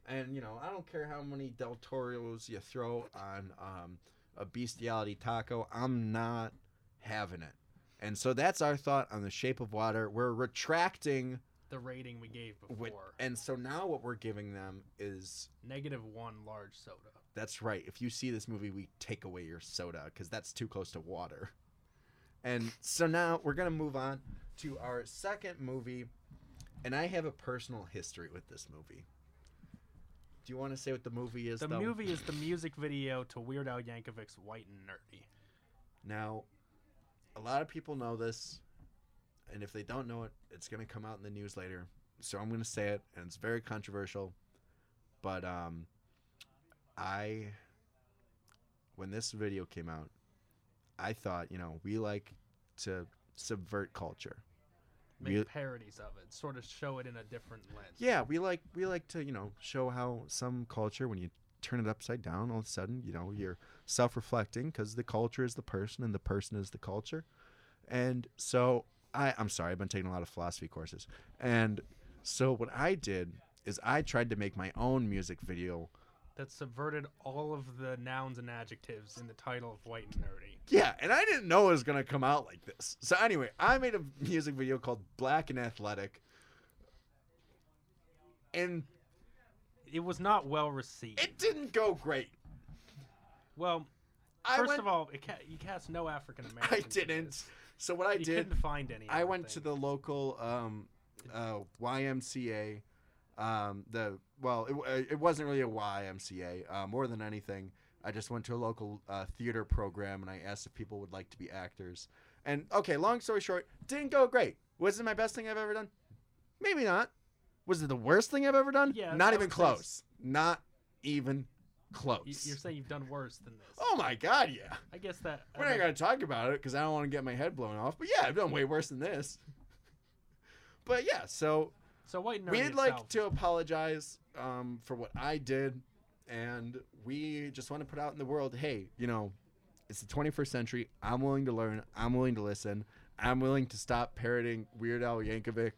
[0.07, 3.99] And you know, I don't care how many Del Toros you throw on um,
[4.37, 5.67] a bestiality taco.
[5.73, 6.53] I'm not
[7.01, 7.55] having it.
[7.99, 10.09] And so that's our thought on the Shape of Water.
[10.11, 12.77] We're retracting, The rating we gave before.
[12.77, 17.11] with, and so now what we're giving them is Negative one large soda.
[17.35, 17.83] That's right.
[17.87, 21.01] If you see this movie, we take away your soda because that's too close to
[21.01, 21.51] water.
[22.45, 24.21] And so now we're going to move on
[24.59, 26.05] to our second movie.
[26.85, 29.05] And I have a personal history with this movie.
[30.45, 31.61] Do you want to say what the movie is?
[31.61, 31.81] The though?
[31.81, 35.23] movie is the music video to Weird Al Yankovic's White and Nerdy.
[36.07, 36.45] Now,
[37.35, 38.61] a lot of people know this.
[39.53, 41.87] And if they don't know it, it's going to come out in the news later.
[42.21, 43.01] So I'm going to say it.
[43.17, 44.35] And it's very controversial.
[45.23, 45.87] But um,
[46.97, 47.49] I,
[48.97, 50.11] when this video came out,
[50.99, 52.35] I thought, you know, we like
[52.83, 54.37] to subvert culture.
[55.21, 57.97] Make We- parodies of it, sort of show it in a different lens.
[57.99, 61.31] Yeah, we like we like to, you know, show how some culture when you
[61.63, 65.45] turn it upside down, all of a sudden, you know, you're self-reflecting because the culture
[65.45, 67.25] is the person and the person is the culture.
[67.89, 71.07] And so I I'm sorry, I've been taking a lot of philosophy courses.
[71.41, 71.81] And
[72.23, 73.33] so what I did
[73.65, 75.89] is I tried to make my own music video
[76.37, 80.57] That subverted all of the nouns and adjectives in the title of White and Nerdy.
[80.69, 82.97] Yeah, and I didn't know it was gonna come out like this.
[83.01, 86.21] So anyway, I made a music video called "Black and Athletic,"
[88.53, 88.83] and
[89.93, 91.23] It was not well received.
[91.23, 92.31] it didn't go great.
[93.57, 93.87] well,
[94.45, 96.97] I first went, of all, it ca- you cast no African I Americans.
[96.97, 97.43] in didn't.
[97.79, 99.09] So what I you did, couldn't find any.
[99.09, 100.89] I went to the local um,
[101.33, 102.83] uh, YMCA.
[103.39, 106.65] Um, the well, it, uh, it wasn't really a YMCA.
[106.73, 107.71] Uh, more than anything,
[108.05, 111.13] I just went to a local uh, theater program and I asked if people would
[111.13, 112.09] like to be actors.
[112.45, 114.57] And okay, long story short, didn't go great.
[114.79, 115.89] Was it my best thing I've ever done?
[116.61, 117.11] Maybe not.
[117.67, 118.93] Was it the worst thing I've ever done?
[118.95, 120.03] Yeah, not even close.
[120.23, 120.61] Not
[121.03, 121.47] even
[121.93, 122.21] close.
[122.27, 123.79] You- You're saying you've done worse than this.
[123.81, 124.77] oh my god, yeah.
[124.93, 125.43] I guess that.
[125.59, 127.77] We're not gonna talk about it because I don't want to get my head blown
[127.77, 127.97] off.
[127.99, 129.39] But yeah, I've done way worse than this.
[130.85, 131.73] But yeah, so
[132.07, 135.81] so White and Nerdy we'd like to apologize um, for what I did,
[136.29, 139.33] and we just want to put out in the world, hey, you know,
[139.89, 140.89] it's the 21st century.
[141.03, 141.83] I'm willing to learn.
[141.97, 142.85] I'm willing to listen.
[143.19, 145.73] I'm willing to stop parroting Weird Al Yankovic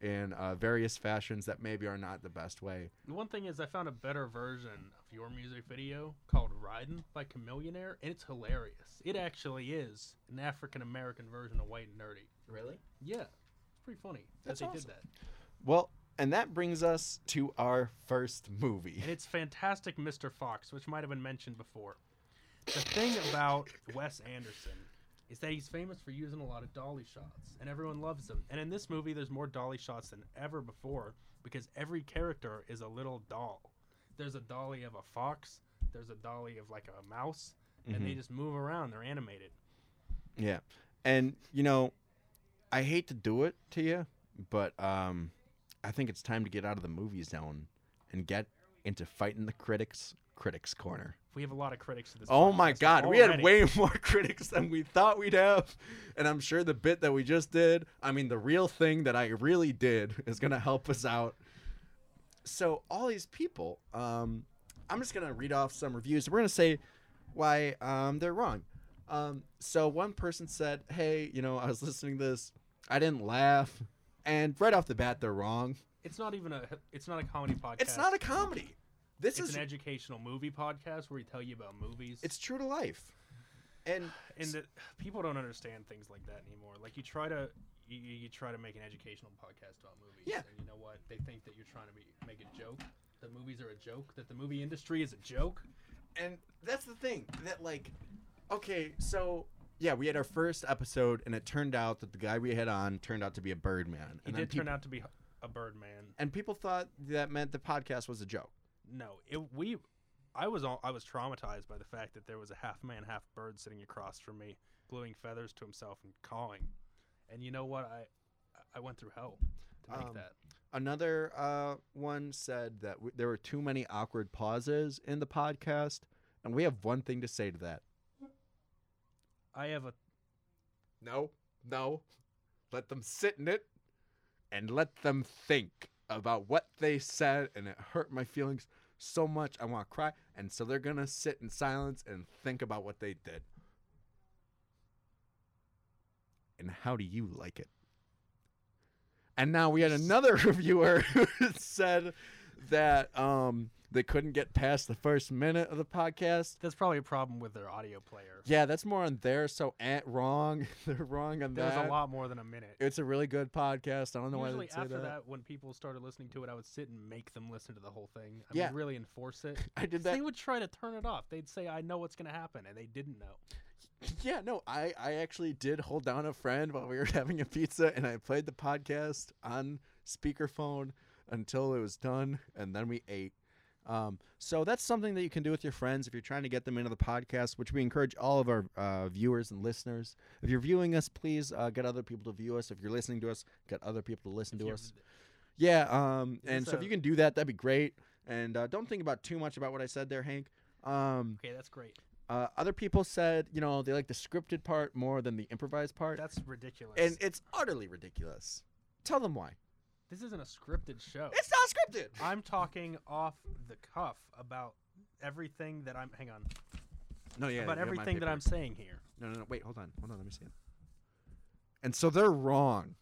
[0.00, 2.90] in uh, various fashions that maybe are not the best way.
[3.06, 7.02] The one thing is, I found a better version of your music video called "Riding"
[7.14, 9.00] by Chamillionaire, and it's hilarious.
[9.04, 12.28] It actually is an African American version of White and Nerdy.
[12.46, 12.76] Really?
[13.02, 14.80] Yeah, it's pretty funny That's that they awesome.
[14.80, 15.02] did that.
[15.66, 19.00] Well, and that brings us to our first movie.
[19.02, 20.32] And it's fantastic, Mr.
[20.32, 21.96] Fox, which might have been mentioned before.
[22.66, 24.72] The thing about Wes Anderson
[25.28, 28.44] is that he's famous for using a lot of dolly shots, and everyone loves them.
[28.48, 32.80] And in this movie, there's more dolly shots than ever before because every character is
[32.80, 33.60] a little doll.
[34.16, 35.60] There's a dolly of a fox,
[35.92, 37.54] there's a dolly of like a mouse,
[37.86, 38.16] and they Mhm.
[38.16, 38.90] just move around.
[38.92, 39.50] They're animated.
[40.36, 40.60] Yeah.
[41.04, 41.92] And you know,
[42.72, 44.06] I hate to do it to you,
[44.50, 45.32] but um
[45.86, 47.68] I think it's time to get out of the movie zone
[48.10, 48.46] and get
[48.84, 51.16] into fighting the critics critics corner.
[51.36, 52.28] We have a lot of critics to this.
[52.28, 55.76] Oh my god, we had way more critics than we thought we'd have.
[56.16, 59.14] And I'm sure the bit that we just did, I mean the real thing that
[59.14, 61.36] I really did is going to help us out.
[62.44, 64.44] So all these people, um
[64.90, 66.28] I'm just going to read off some reviews.
[66.28, 66.80] We're going to say
[67.32, 68.62] why um they're wrong.
[69.08, 72.50] Um so one person said, "Hey, you know, I was listening to this.
[72.88, 73.84] I didn't laugh."
[74.26, 75.76] And right off the bat they're wrong.
[76.04, 76.62] It's not even a.
[76.92, 77.80] It's not a comedy podcast.
[77.80, 78.68] It's not a comedy.
[79.18, 82.18] This It's is an educational movie podcast where we tell you about movies.
[82.22, 83.02] it's true to life.
[83.86, 84.04] And
[84.36, 84.66] and that
[84.98, 86.74] people don't understand things like that anymore.
[86.82, 87.48] Like you try to
[87.88, 90.38] you, you try to make an educational podcast about movies, Yeah.
[90.38, 90.98] and you know what?
[91.08, 92.80] They think that you're trying to be, make a joke.
[93.20, 94.12] That movies are a joke.
[94.16, 95.62] That the movie industry is a joke.
[96.20, 97.90] and that's the thing that like
[98.50, 99.46] okay so
[99.78, 102.68] yeah we had our first episode and it turned out that the guy we had
[102.68, 104.88] on turned out to be a birdman He and did then turn peop- out to
[104.88, 105.02] be
[105.42, 106.06] a Birdman.
[106.18, 108.50] and people thought that meant the podcast was a joke
[108.90, 109.76] No, it we.
[110.34, 113.04] I was all, I was traumatized by the fact that there was a half man,
[113.06, 114.56] half bird sitting across from me,
[114.90, 116.68] gluing feathers to himself and cawing.
[117.32, 117.84] And you know what?
[117.84, 118.04] I
[118.74, 119.38] I went through hell
[119.84, 120.32] to make Um, that.
[120.72, 126.00] another uh, one said that w- there were too many awkward pauses in the podcast
[126.44, 127.82] and we have one thing to say to that
[129.56, 129.92] I have a
[131.02, 131.30] no
[131.68, 132.02] no.
[132.72, 133.64] Let them sit in it
[134.52, 138.66] and let them think about what they said and it hurt my feelings
[138.98, 140.12] so much i want to cry.
[140.36, 143.42] And so they're gonna sit in silence and think about what they did.
[146.58, 147.68] And how do you like it?
[149.36, 152.12] And now we had another reviewer who said
[152.70, 156.56] that um, they couldn't get past the first minute of the podcast.
[156.60, 158.42] That's probably a problem with their audio player.
[158.44, 159.48] Yeah, that's more on there.
[159.48, 161.86] So at wrong, they're wrong on There's that.
[161.86, 162.76] a lot more than a minute.
[162.78, 164.14] It's a really good podcast.
[164.14, 165.02] I don't know why Usually after that.
[165.02, 165.22] that.
[165.26, 167.90] when people started listening to it, I would sit and make them listen to the
[167.90, 168.42] whole thing.
[168.48, 168.66] I Yeah.
[168.68, 169.58] would really enforce it.
[169.76, 170.12] I did that.
[170.14, 171.24] They would try to turn it off.
[171.28, 173.36] They'd say, "I know what's going to happen," and they didn't know.
[174.22, 177.46] Yeah, no, I, I actually did hold down a friend while we were having a
[177.46, 180.90] pizza, and I played the podcast on speakerphone
[181.30, 183.32] until it was done, and then we ate.
[183.86, 186.48] Um, so that's something that you can do with your friends if you're trying to
[186.48, 190.16] get them into the podcast, which we encourage all of our uh, viewers and listeners.
[190.42, 192.70] If you're viewing us, please uh, get other people to view us.
[192.70, 194.92] If you're listening to us, get other people to listen to us.
[195.56, 197.94] Yeah, um, and so if you can do that, that'd be great.
[198.26, 200.48] And uh, don't think about too much about what I said there, Hank.
[200.84, 201.96] Um, Okay, that's great.
[202.28, 205.94] uh, other people said, you know, they like the scripted part more than the improvised
[205.94, 206.94] part, That's ridiculous.
[206.98, 208.64] and it's utterly ridiculous.
[209.04, 209.52] Tell them why.
[210.10, 211.30] This isn't a scripted show.
[211.32, 212.08] It's not scripted.
[212.22, 213.34] I'm talking off
[213.68, 214.74] the cuff about
[215.22, 216.10] everything that I'm.
[216.16, 216.42] Hang on.
[217.38, 218.32] No, yeah, about you have my everything that paper.
[218.32, 219.00] I'm saying here.
[219.20, 219.44] No, no, no.
[219.48, 220.18] Wait, hold on, hold on.
[220.18, 220.52] Let me see it.
[221.82, 222.94] And so they're wrong.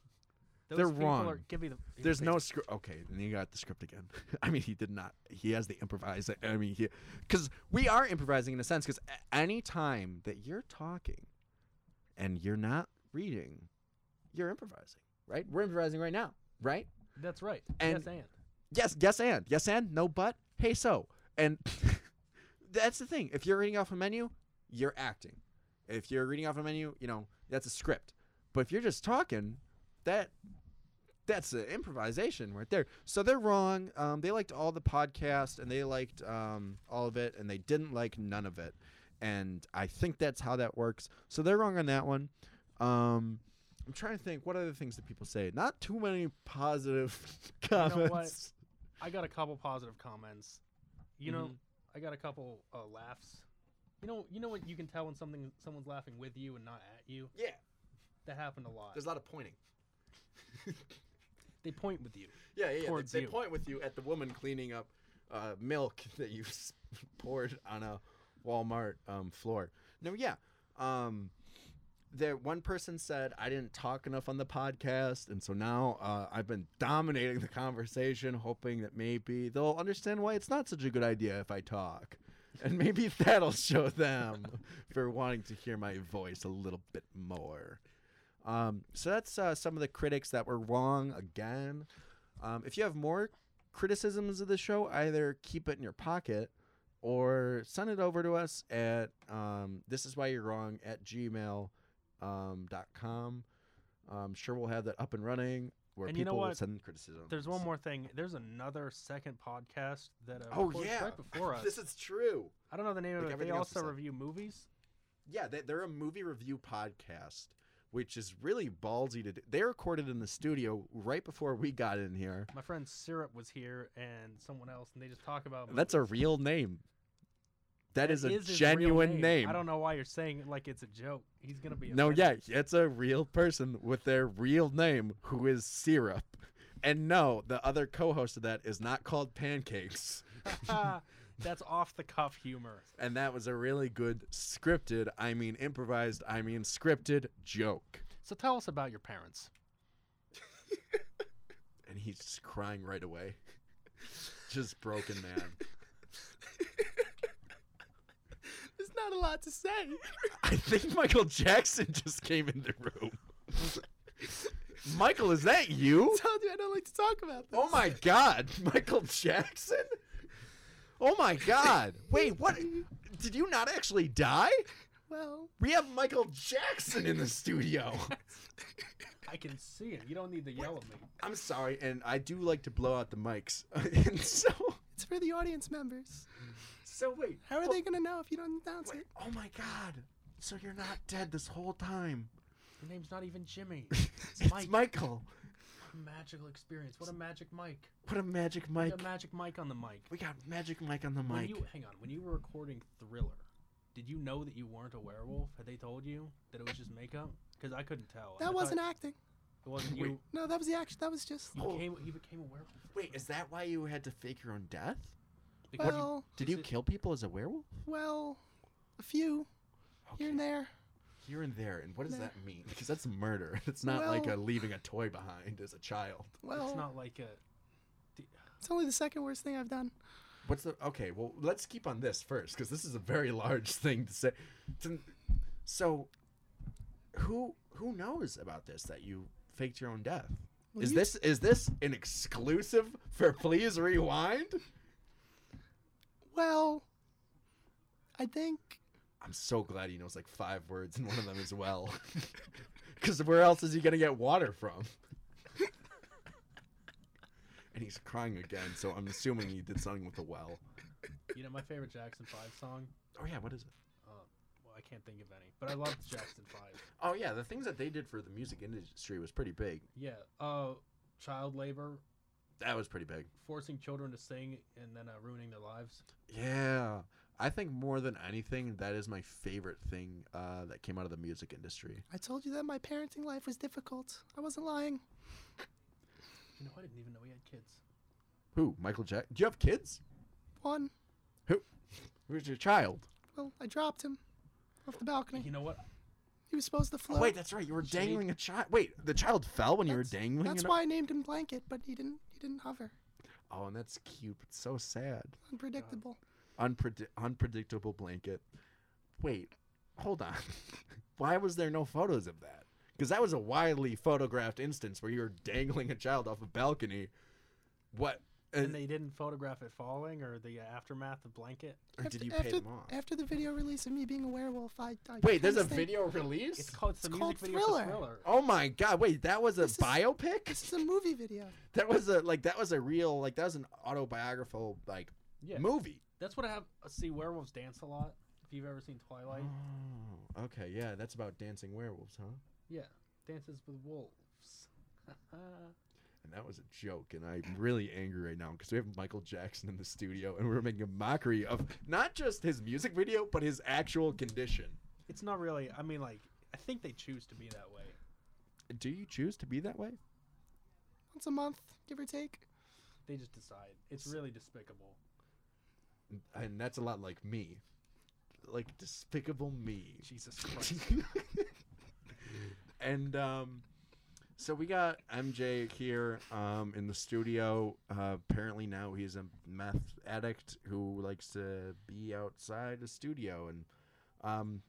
[0.69, 1.27] Those They're people wrong.
[1.27, 1.75] Are, give me the.
[1.75, 2.41] give me the There's no paper.
[2.41, 2.73] script.
[2.73, 4.05] Okay, then you got the script again.
[4.43, 5.13] I mean, he did not.
[5.29, 6.31] He has the improvise.
[6.43, 6.89] I mean, he
[7.27, 8.87] because we are improvising in a sense.
[8.87, 8.99] Because
[9.33, 11.27] any time that you're talking
[12.17, 13.69] and you're not reading,
[14.33, 15.45] you're improvising, right?
[15.51, 16.33] We're improvising right now,
[16.65, 16.87] right?
[17.23, 17.63] That's right.
[17.79, 18.25] And- yes, and
[18.73, 21.07] Yes, yes, and yes, and no, but hey, so
[21.39, 21.59] and
[22.73, 23.31] that's the thing.
[23.33, 24.31] If you're reading off a menu,
[24.69, 25.37] you're acting.
[25.87, 28.15] If you're reading off a menu, you know that's a script.
[28.53, 29.59] But if you're just talking,
[30.05, 30.31] that
[31.27, 32.87] that's an improvisation right there.
[33.05, 33.91] So they're wrong.
[33.97, 37.59] Um, they liked all the podcast and they liked um, all of it, and they
[37.59, 38.75] didn't like none of it.
[39.21, 41.09] And I think that's how that works.
[41.29, 42.29] So they're wrong on that one.
[42.81, 43.39] Um,
[43.87, 44.45] I'm trying to think.
[44.47, 45.51] What other things did people say?
[45.55, 47.17] Not too many positive
[47.71, 48.11] know comments.
[48.11, 49.07] what?
[49.07, 50.61] I got a couple positive comments.
[51.19, 51.57] You know, Mhm.
[51.97, 53.43] I got a couple uh, laughs.
[54.03, 56.65] You know, you know what you can tell when something someone's laughing with you and
[56.65, 57.29] not at you.
[57.37, 57.51] Yeah,
[58.27, 58.95] That happened a lot.
[58.95, 59.53] there's a lot of pointing.
[61.63, 62.27] They point with you.
[62.57, 62.97] Yeah, yeah, yeah.
[62.97, 63.29] They, they you.
[63.29, 64.87] point with you at the woman cleaning up
[65.33, 66.45] uh, milk that you
[67.19, 68.01] poured on a
[68.47, 69.71] Walmart um, floor.
[70.03, 70.35] No, yeah.
[70.79, 71.31] Um,
[72.17, 76.27] there, one person said I didn't talk enough on the podcast, and so now uh,
[76.33, 80.91] I've been dominating the conversation, hoping that maybe they'll understand why it's not such a
[80.91, 82.17] good idea if I talk,
[82.63, 84.45] and maybe that'll show them
[84.93, 87.81] for wanting to hear my voice a little bit more.
[88.47, 91.87] Um, so that's uh, some of the critics that were wrong again.
[92.43, 93.31] Um, if you have more
[93.73, 96.51] criticisms of the show, either keep it in your pocket
[97.01, 101.71] or send it over to us at um, this is why you're wrong at gmail
[102.23, 103.45] um, dot com.
[104.11, 106.83] I'm sure we'll have that up and running where And you know people will send
[106.83, 107.23] criticism.
[107.31, 108.09] There's one more thing.
[108.15, 111.63] There's another second podcast that uh, Oh yeah, right before us.
[111.65, 112.51] this is true.
[112.73, 113.29] I don't know the name like of it.
[113.29, 114.67] They everything else we also review movies.
[115.31, 117.49] Yeah, they, they're a movie review podcast,
[117.93, 119.41] which is really ballsy to do.
[119.49, 122.47] They recorded in the studio right before we got in here.
[122.55, 125.75] My friend Syrup was here and someone else, and they just talk about.
[125.75, 126.81] That's a real name.
[127.95, 129.49] That is a genuine name.
[129.49, 131.23] I don't know why you're saying it like it's a joke.
[131.41, 131.91] He's gonna be.
[131.91, 136.37] No, yeah, it's a real person with their real name who is Syrup.
[136.83, 140.23] And no, the other co-host of that is not called Pancakes.
[141.39, 142.83] That's off the cuff humor.
[142.99, 148.01] And that was a really good scripted, I mean improvised, I mean scripted joke.
[148.23, 149.51] So tell us about your parents.
[151.91, 153.35] And he's just crying right away.
[154.51, 155.45] just broken man.
[158.95, 159.69] There's not a lot to say.
[160.43, 163.19] I think Michael Jackson just came in the room.
[164.97, 166.05] Michael, is that you?
[166.05, 167.61] I told you I don't like to talk about this.
[167.63, 169.79] Oh my god, Michael Jackson?
[171.01, 171.95] Oh my god.
[172.11, 172.59] Wait, what?
[173.21, 174.51] Did you not actually die?
[175.11, 177.93] Well, We have Michael Jackson in the studio.
[179.31, 180.03] I can see it.
[180.09, 180.97] You don't need to yell at me.
[181.23, 183.65] I'm sorry, and I do like to blow out the mics.
[183.75, 184.49] and so,
[184.95, 186.27] it's for the audience members.
[186.95, 187.39] So wait.
[187.49, 189.07] How are well, they gonna know if you don't announce wait, it?
[189.21, 189.95] Oh my god.
[190.41, 192.29] So you're not dead this whole time.
[192.83, 193.87] Your name's not even Jimmy.
[194.41, 194.69] It's Mike.
[194.69, 195.23] Michael.
[195.23, 196.97] What a magical experience.
[196.99, 197.79] What a magic mic.
[198.09, 198.91] What a magic We mic.
[198.91, 200.01] got magic mic on the mic.
[200.11, 201.51] We got magic mic on the When mic.
[201.51, 203.39] you hang on, when you were recording Thriller,
[203.95, 205.51] did you know that you weren't a werewolf?
[205.57, 207.31] Had they told you that it was just makeup?
[207.53, 208.37] Because I couldn't tell.
[208.41, 209.15] That thought wasn't acting.
[209.65, 210.11] It wasn't Wait.
[210.11, 210.19] you.
[210.33, 210.97] No, that was the action.
[211.01, 211.55] That was just.
[211.55, 211.73] You Oh.
[211.73, 212.69] became you became a werewolf.
[212.97, 214.99] Wait, is that why you had to fake your own death?
[215.77, 217.65] Because Well, Did you kill people as a werewolf?
[217.85, 218.37] well,
[219.01, 219.45] a few
[220.19, 220.69] here and there.
[221.19, 221.79] here and there.
[221.81, 222.63] And what does that mean?
[222.69, 223.61] Because that's murder.
[223.67, 226.23] It's not like a leaving a toy behind as a child.
[226.43, 227.27] Well, it's not like a.
[228.59, 229.91] it's only the second worst thing I've done.
[230.47, 231.11] What's the okay?
[231.11, 234.31] Well, let's keep on this first because this is a very large thing to say.
[235.65, 236.07] So,
[237.17, 240.27] who who knows about this that you faked your own death?
[240.73, 244.55] Well, is you- this is this an exclusive for Please Rewind?
[246.37, 246.83] Well,
[248.19, 248.61] I think
[249.23, 251.89] I'm so glad he knows like five words and one of them is well.
[252.95, 254.83] Because where else is he gonna get water from?
[257.75, 260.59] and he's crying again, so I'm assuming he did something with the well.
[261.37, 262.87] You know my favorite Jackson Five song.
[263.21, 263.69] Oh yeah, what is it?
[264.07, 264.23] Uh,
[264.65, 266.83] well, I can't think of any, but I love Jackson Five.
[267.03, 269.83] Oh yeah, the things that they did for the music industry was pretty big.
[269.97, 270.13] Yeah.
[270.41, 270.69] Uh,
[271.21, 271.99] child labor,
[272.65, 273.27] That was pretty big.
[273.47, 276.03] forcing children to sing and then uh, ruining their lives.
[276.29, 277.01] Yeah.
[277.39, 281.11] I think more than anything, that is my favorite thing uh, that came out of
[281.11, 282.03] the music industry.
[282.13, 284.19] I told you that my parenting life was difficult.
[284.39, 285.01] I wasn't lying.
[286.59, 287.71] You know, I didn't even know he had kids.
[288.55, 288.77] Who?
[288.81, 289.27] Michael Jack?
[289.33, 290.01] Do you have kids?
[290.63, 290.91] One.
[291.47, 291.61] Who?
[292.29, 293.01] Who's your child?
[293.37, 294.17] Well, I dropped him
[294.87, 295.43] off the balcony.
[295.45, 295.77] You know what?
[296.51, 297.21] He was supposed to Oh, float.
[297.21, 297.67] wait, that's right.
[297.67, 298.67] You were dangling a child.
[298.71, 300.45] Wait, the child fell when you were dangling.
[300.45, 300.69] That's it?
[300.69, 302.21] why I named him Blanket, but he didn't.
[302.45, 302.91] Didn't hover.
[303.51, 304.37] Oh, and that's cute.
[304.43, 305.23] It's so sad.
[305.51, 306.19] Unpredictable.
[306.61, 308.43] Unpredi- unpredictable blanket.
[309.23, 309.55] Wait,
[309.97, 310.35] hold on.
[311.17, 312.65] why was there no photos of that?
[312.95, 316.47] Because that was a widely photographed instance where you were dangling a child off a
[316.47, 317.09] balcony.
[317.97, 318.21] What?
[318.55, 321.77] And And they didn't photograph it falling or the aftermath of Blanket.
[321.99, 322.93] or did After- you pay after, them off?
[322.93, 324.97] After the video release of me being a werewolf, I.
[325.09, 326.59] I Wait, there's a kinda video release?
[326.61, 327.85] It's called it's the It's music called video Thriller.
[327.85, 328.19] for Thriller.
[328.27, 329.01] Oh my god!
[329.01, 330.45] Wait, that was a This is- biopic.
[330.47, 331.47] This is a movie video.
[331.75, 335.11] That was a like that was a real like that was an autobiographical like
[335.43, 335.59] Yeah.
[335.59, 336.01] movie.
[336.21, 336.65] That's what I have.
[336.85, 338.15] uh, See, werewolves dance a lot.
[338.45, 339.43] If you've ever seen Twilight,
[340.37, 342.29] Oh, okay, yeah, that's about dancing werewolves, huh?
[342.69, 342.87] yeah,
[343.27, 344.69] dances with wolves.
[346.25, 349.21] And that was a joke, and I'm really angry right now because we have Michael
[349.21, 353.27] Jackson in the studio, and we're making a mockery of not just his music video,
[353.31, 354.67] but his actual condition.
[355.09, 355.69] it's not really.
[355.77, 356.21] I mean, like,
[356.55, 357.83] I think they choose to be that way.
[358.79, 359.91] Do you choose to be that way?
[361.15, 362.41] Once a month, give or take.
[363.07, 363.75] They just decide.
[363.91, 364.95] It's really despicable.
[366.35, 367.59] And that's a lot like me,
[368.47, 369.97] like despicable me.
[370.03, 370.75] Jesus Christ.
[372.81, 373.63] and um,
[374.37, 377.77] so we got MJ here um, in the studio.
[377.91, 383.65] Uh, apparently now he's a meth addict who likes to be outside the studio, and
[384.23, 384.63] um,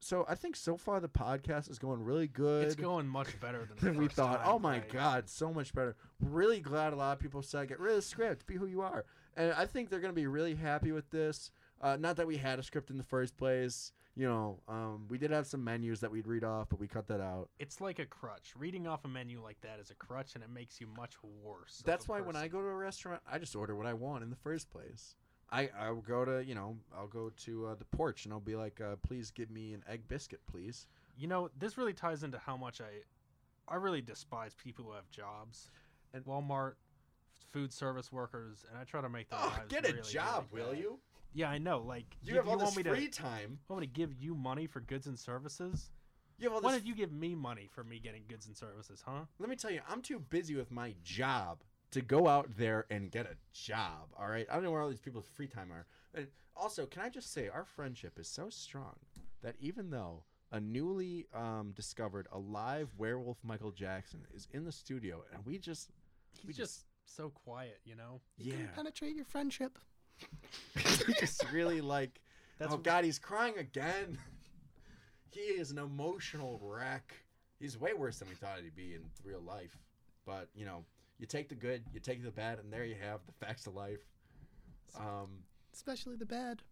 [0.00, 2.64] so I think so far the podcast is going really good.
[2.64, 4.42] it's going much better than, than we thought.
[4.42, 4.88] time, oh my right?
[4.92, 5.96] god, so much better.
[6.20, 8.80] Really glad a lot of people said get rid of the script, be who you
[8.82, 9.04] are,
[9.36, 11.50] and I think they're gonna be really happy with this.
[11.84, 13.92] Uh, not that we had a script in the first place.
[14.16, 17.06] You know, um, we did have some menus that we'd read off, but we cut
[17.08, 17.50] that out.
[17.58, 18.54] It's like a crutch.
[18.56, 21.82] Reading off a menu like that is a crutch, and it makes you much worse.
[21.84, 24.30] That's why when I go to a restaurant, I just order what I want in
[24.30, 25.16] the first place.
[25.52, 28.56] I I'll go to you know I'll go to uh, the porch and I'll be
[28.56, 30.86] like, uh, please give me an egg biscuit, please.
[31.18, 33.02] You know, this really ties into how much I,
[33.68, 35.70] I really despise people who have jobs,
[36.14, 36.74] And- Walmart,
[37.52, 40.46] food service workers, and I try to make their Oh, lives get a really, job,
[40.50, 40.98] will you?
[41.34, 41.80] Yeah, I know.
[41.80, 43.58] Like, You if have all want this me free to time.
[43.68, 45.90] want me to give you money for goods and services?
[46.38, 48.56] You have all Why this did you give me money for me getting goods and
[48.56, 49.24] services, huh?
[49.38, 51.58] Let me tell you, I'm too busy with my job
[51.90, 54.08] to go out there and get a job.
[54.18, 55.86] All right, I don't know where all these people's free time are.
[56.14, 58.94] And also, can I just say, our friendship is so strong
[59.42, 65.24] that even though a newly um, discovered alive werewolf Michael Jackson is in the studio,
[65.32, 65.90] and we just,
[66.36, 68.20] He's we just so quiet, you know.
[68.38, 69.78] You can yeah, penetrate your friendship.
[71.20, 72.20] Just really like.
[72.58, 74.18] That's oh God, he's crying again.
[75.30, 77.14] he is an emotional wreck.
[77.58, 79.76] He's way worse than we thought he'd be in real life.
[80.24, 80.84] But you know,
[81.18, 83.74] you take the good, you take the bad, and there you have the facts of
[83.74, 84.00] life.
[84.98, 86.62] Um, Especially the bad.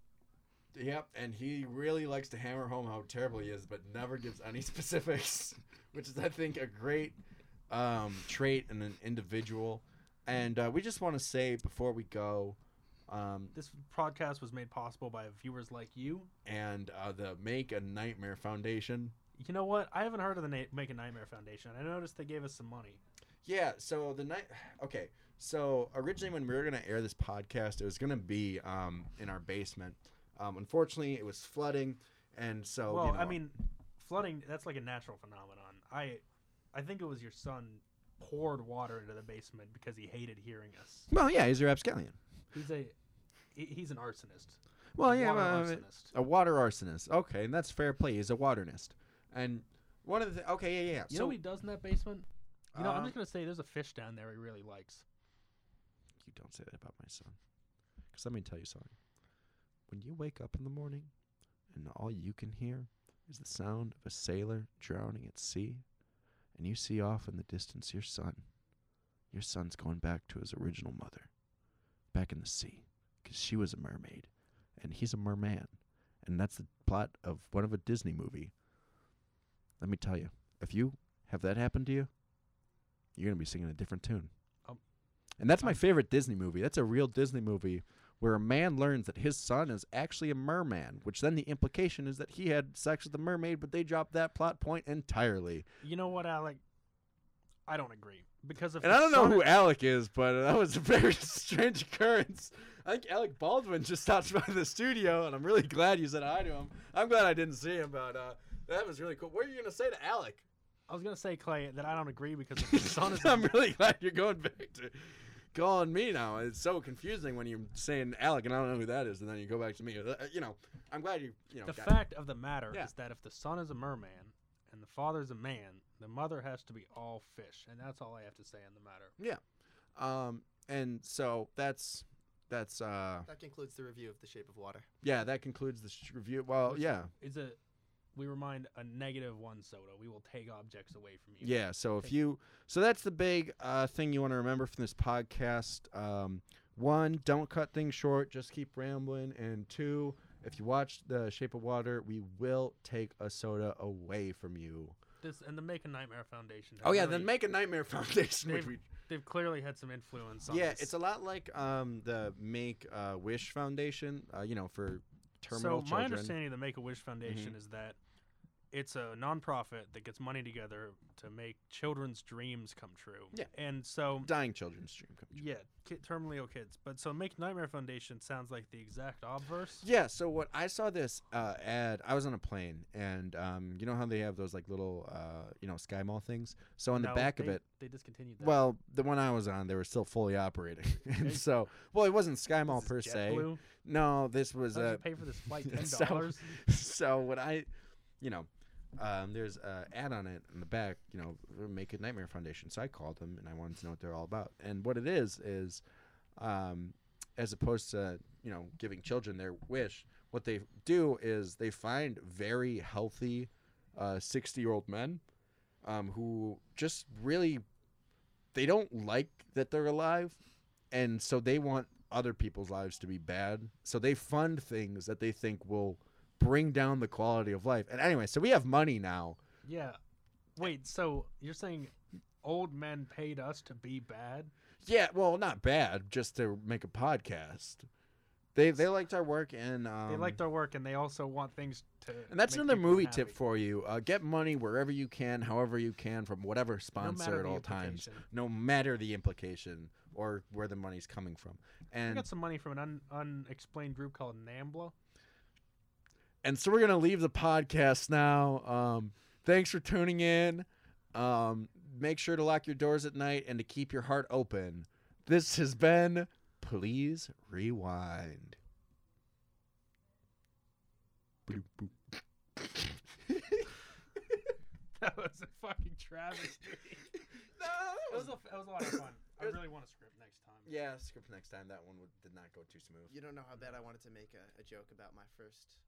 [0.79, 4.41] yep, and he really likes to hammer home how terrible he is, but never gives
[4.47, 5.55] any specifics,
[5.93, 7.13] which is, I think, a great
[7.71, 9.83] um, trait in an individual.
[10.27, 12.55] And uh, we just want to say before we go,
[13.13, 16.23] um, This podcast was made possible by viewers like you.
[16.47, 19.11] and uh, the Make a Nightmare Foundation.
[19.47, 19.89] You know what?
[19.93, 21.73] I haven't heard of the Na- Make a Nightmare Foundation.
[21.79, 22.97] I noticed they gave us some money.
[23.45, 24.45] Yeah, so the night
[24.85, 25.09] okay.
[25.39, 29.29] So originally when we were gonna air this podcast, it was gonna be um, in
[29.29, 29.95] our basement.
[30.41, 31.97] Um, unfortunately it was flooding
[32.39, 33.51] and so well, you know, I mean,
[34.09, 35.75] flooding, that's like a natural phenomenon.
[35.93, 36.19] I
[36.75, 37.67] I think it was your son
[38.21, 41.07] poured water into the basement because he hated hearing us.
[41.11, 42.13] Well yeah, he's a rapscallion.
[42.55, 42.87] He's a
[43.55, 44.57] he- he's an arsonist.
[44.97, 46.15] Well yeah, Water well, arsonist.
[46.15, 47.11] a water arsonist.
[47.11, 48.15] Okay, and that's fair play.
[48.15, 48.91] He's a waternist.
[49.35, 49.63] And
[50.05, 51.05] one of the okay, yeah, yeah.
[51.09, 52.23] You so know what he does in that basement?
[52.77, 55.05] You know, I'm um, just gonna say there's a fish down there he really likes.
[56.27, 57.29] you don't say that about my son.
[58.11, 58.89] Because let me tell you something.
[59.91, 61.05] When you wake up in the morning
[61.75, 62.89] and all you can hear
[63.31, 65.77] is the sound of a sailor drowning at sea,
[66.57, 68.35] and you see off in the distance your son,
[69.33, 71.31] your son's going back to his original mother,
[72.13, 72.85] back in the sea,
[73.33, 74.27] 'cause she was a mermaid,
[74.83, 75.67] and he's a merman.
[76.27, 78.53] And that's the plot of one of a Disney movie.
[79.81, 80.31] Let me tell you,
[80.61, 80.93] if you
[81.29, 82.09] have that happen to you,
[83.17, 84.29] you're going to be singing a different tune.
[84.69, 84.79] Um,
[85.41, 86.61] And that's my favorite Disney movie.
[86.61, 87.83] That's a real Disney movie
[88.21, 92.07] where a man learns that his son is actually a merman, which then the implication
[92.07, 95.65] is that he had sex with a mermaid, but they dropped that plot point entirely.
[95.83, 96.59] You know what, Alec?
[97.67, 100.77] I don't agree because if And I don't know who Alec is, but that was
[100.77, 102.53] a very strange occurrence.
[102.85, 106.23] I think Alec Baldwin just stopped by the studio, and I'm really glad you said
[106.23, 106.69] hi to him.
[106.95, 108.35] I'm glad I didn't see him, but uh,
[108.69, 109.29] that was really cool.
[109.33, 110.37] What are you gonna say to Alec?
[110.89, 113.31] I was gonna say Clay that I don't agree because if the son is a
[113.31, 114.91] I'm really glad you're going back to
[115.55, 116.39] calling me now.
[116.39, 119.29] It's so confusing when you're saying Alec, and I don't know who that is, and
[119.31, 119.97] then you go back to me.
[119.99, 120.57] Uh, You know,
[120.91, 121.33] I'm glad you.
[121.51, 122.85] You know, the fact of the matter Yeah.
[122.85, 124.11] is that if the son is a merman
[124.73, 128.15] and the father's a man, the mother has to be all fish, and that's all
[128.15, 129.13] I have to say on the matter.
[129.21, 129.37] Yeah,
[129.99, 132.05] um, and so that's
[132.53, 134.83] that's uh That concludes the review of The Shape of Water.
[135.03, 136.45] yeah that concludes the sh- review.
[136.47, 137.49] Well, Which yeah, Is a
[138.15, 139.93] we remind a negative one soda.
[139.99, 141.47] We will take objects away from you.
[141.57, 141.73] yeah.
[141.73, 144.95] So if you so that's the big uh thing you want to remember from this
[144.95, 145.81] podcast.
[145.97, 146.43] Um,
[146.77, 148.31] one, don't cut things short.
[148.31, 149.35] Just keep rambling.
[149.39, 154.33] And two, if you watch The Shape of Water, we will take a soda away
[154.33, 154.91] from you.
[155.23, 156.79] This and the Make a Nightmare Foundation.
[156.85, 158.53] Oh yeah, really- then make a Nightmare Foundation.
[158.53, 160.49] Which They've- we they've clearly had some influence.
[160.49, 160.83] on yeah, this.
[160.83, 164.23] it's a lot like um the Make a Wish Foundation.
[164.37, 165.01] Uh, you know, for
[165.43, 166.05] terminal so my children.
[166.05, 167.57] understanding of the Make a Wish Foundation Mhm.
[167.57, 167.95] is that
[168.73, 173.27] it's a nonprofit that gets money together to make children's dreams come true.
[173.35, 173.45] Yeah.
[173.59, 175.43] And so dying children's dream come true.
[175.45, 176.79] yeah, ki- terminally ill kids.
[176.83, 179.79] But so Make Nightmare Foundation sounds like the exact obverse.
[179.85, 183.75] Yeah, so what I saw this uh, ad, I was on a plane, and um,
[183.79, 186.57] you know how they have those like little, uh, you know, Sky Mall things.
[186.79, 188.47] So on the No, back of it, they discontinued that.
[188.47, 191.35] well, the one I was on, they were still fully operating, and Okay.
[191.35, 193.39] so, well, it wasn't Sky Mall per se.
[193.85, 195.67] No, this was How'd uh, you pay for this flight?
[195.75, 196.39] Ten so- dollars.
[196.71, 197.65] so what I,
[198.21, 198.47] you know,
[199.01, 201.37] um, there's an ad on it in the back, you know,
[201.69, 202.71] make a Nightmare Foundation.
[202.71, 204.53] So I called them and I wanted to know what they're all about.
[204.63, 205.83] And what it is is,
[206.41, 206.93] um,
[207.39, 212.19] as opposed to you know giving children their wish, what they do is they find
[212.19, 213.49] very healthy,
[214.19, 215.21] sixty year old men,
[215.87, 217.61] um, who just really,
[218.55, 220.31] they don't like that they're alive,
[220.91, 223.69] and so they want other people's lives to be bad.
[223.83, 225.97] So they fund things that they think will
[226.43, 227.87] bring down the quality of life.
[227.91, 229.37] And anyway, so we have money now.
[229.69, 229.93] Yeah.
[230.59, 230.87] Wait.
[230.87, 231.89] So you're saying
[232.45, 234.47] old men paid us to be bad?
[234.87, 237.77] Yeah, well, not bad, just to make a podcast.
[238.55, 241.55] They they liked our work and um, they liked our work, and they also want
[241.57, 242.13] things to.
[242.31, 243.15] and that's another movie happy.
[243.25, 243.83] tip for you.
[243.87, 247.61] Uh, get money wherever you can, however you can, from whatever sponsor matter at all
[247.61, 251.53] times, no matter the implication or where the money's coming from.
[251.95, 254.93] I And got some money from an un- unexplained group called NAMBLA.
[256.45, 258.63] And so we're gonna leave the podcast now.
[258.67, 259.13] Um,
[259.45, 260.65] thanks for tuning in.
[261.15, 261.69] Um,
[262.01, 264.87] make sure to lock your doors at night and to keep your heart open.
[265.27, 266.27] This has been
[266.61, 268.57] Please Rewind.
[271.51, 271.89] Boop, boop.
[275.01, 276.49] That was a fucking travesty.
[277.63, 277.71] No,
[278.11, 279.15] It was a, it was a lot of fun.
[279.39, 280.59] I really want a script next time.
[280.67, 281.71] yeah, script next time.
[281.71, 283.07] That one would, did not go too smooth.
[283.15, 285.79] You don't know how bad I wanted to make a, a joke about my first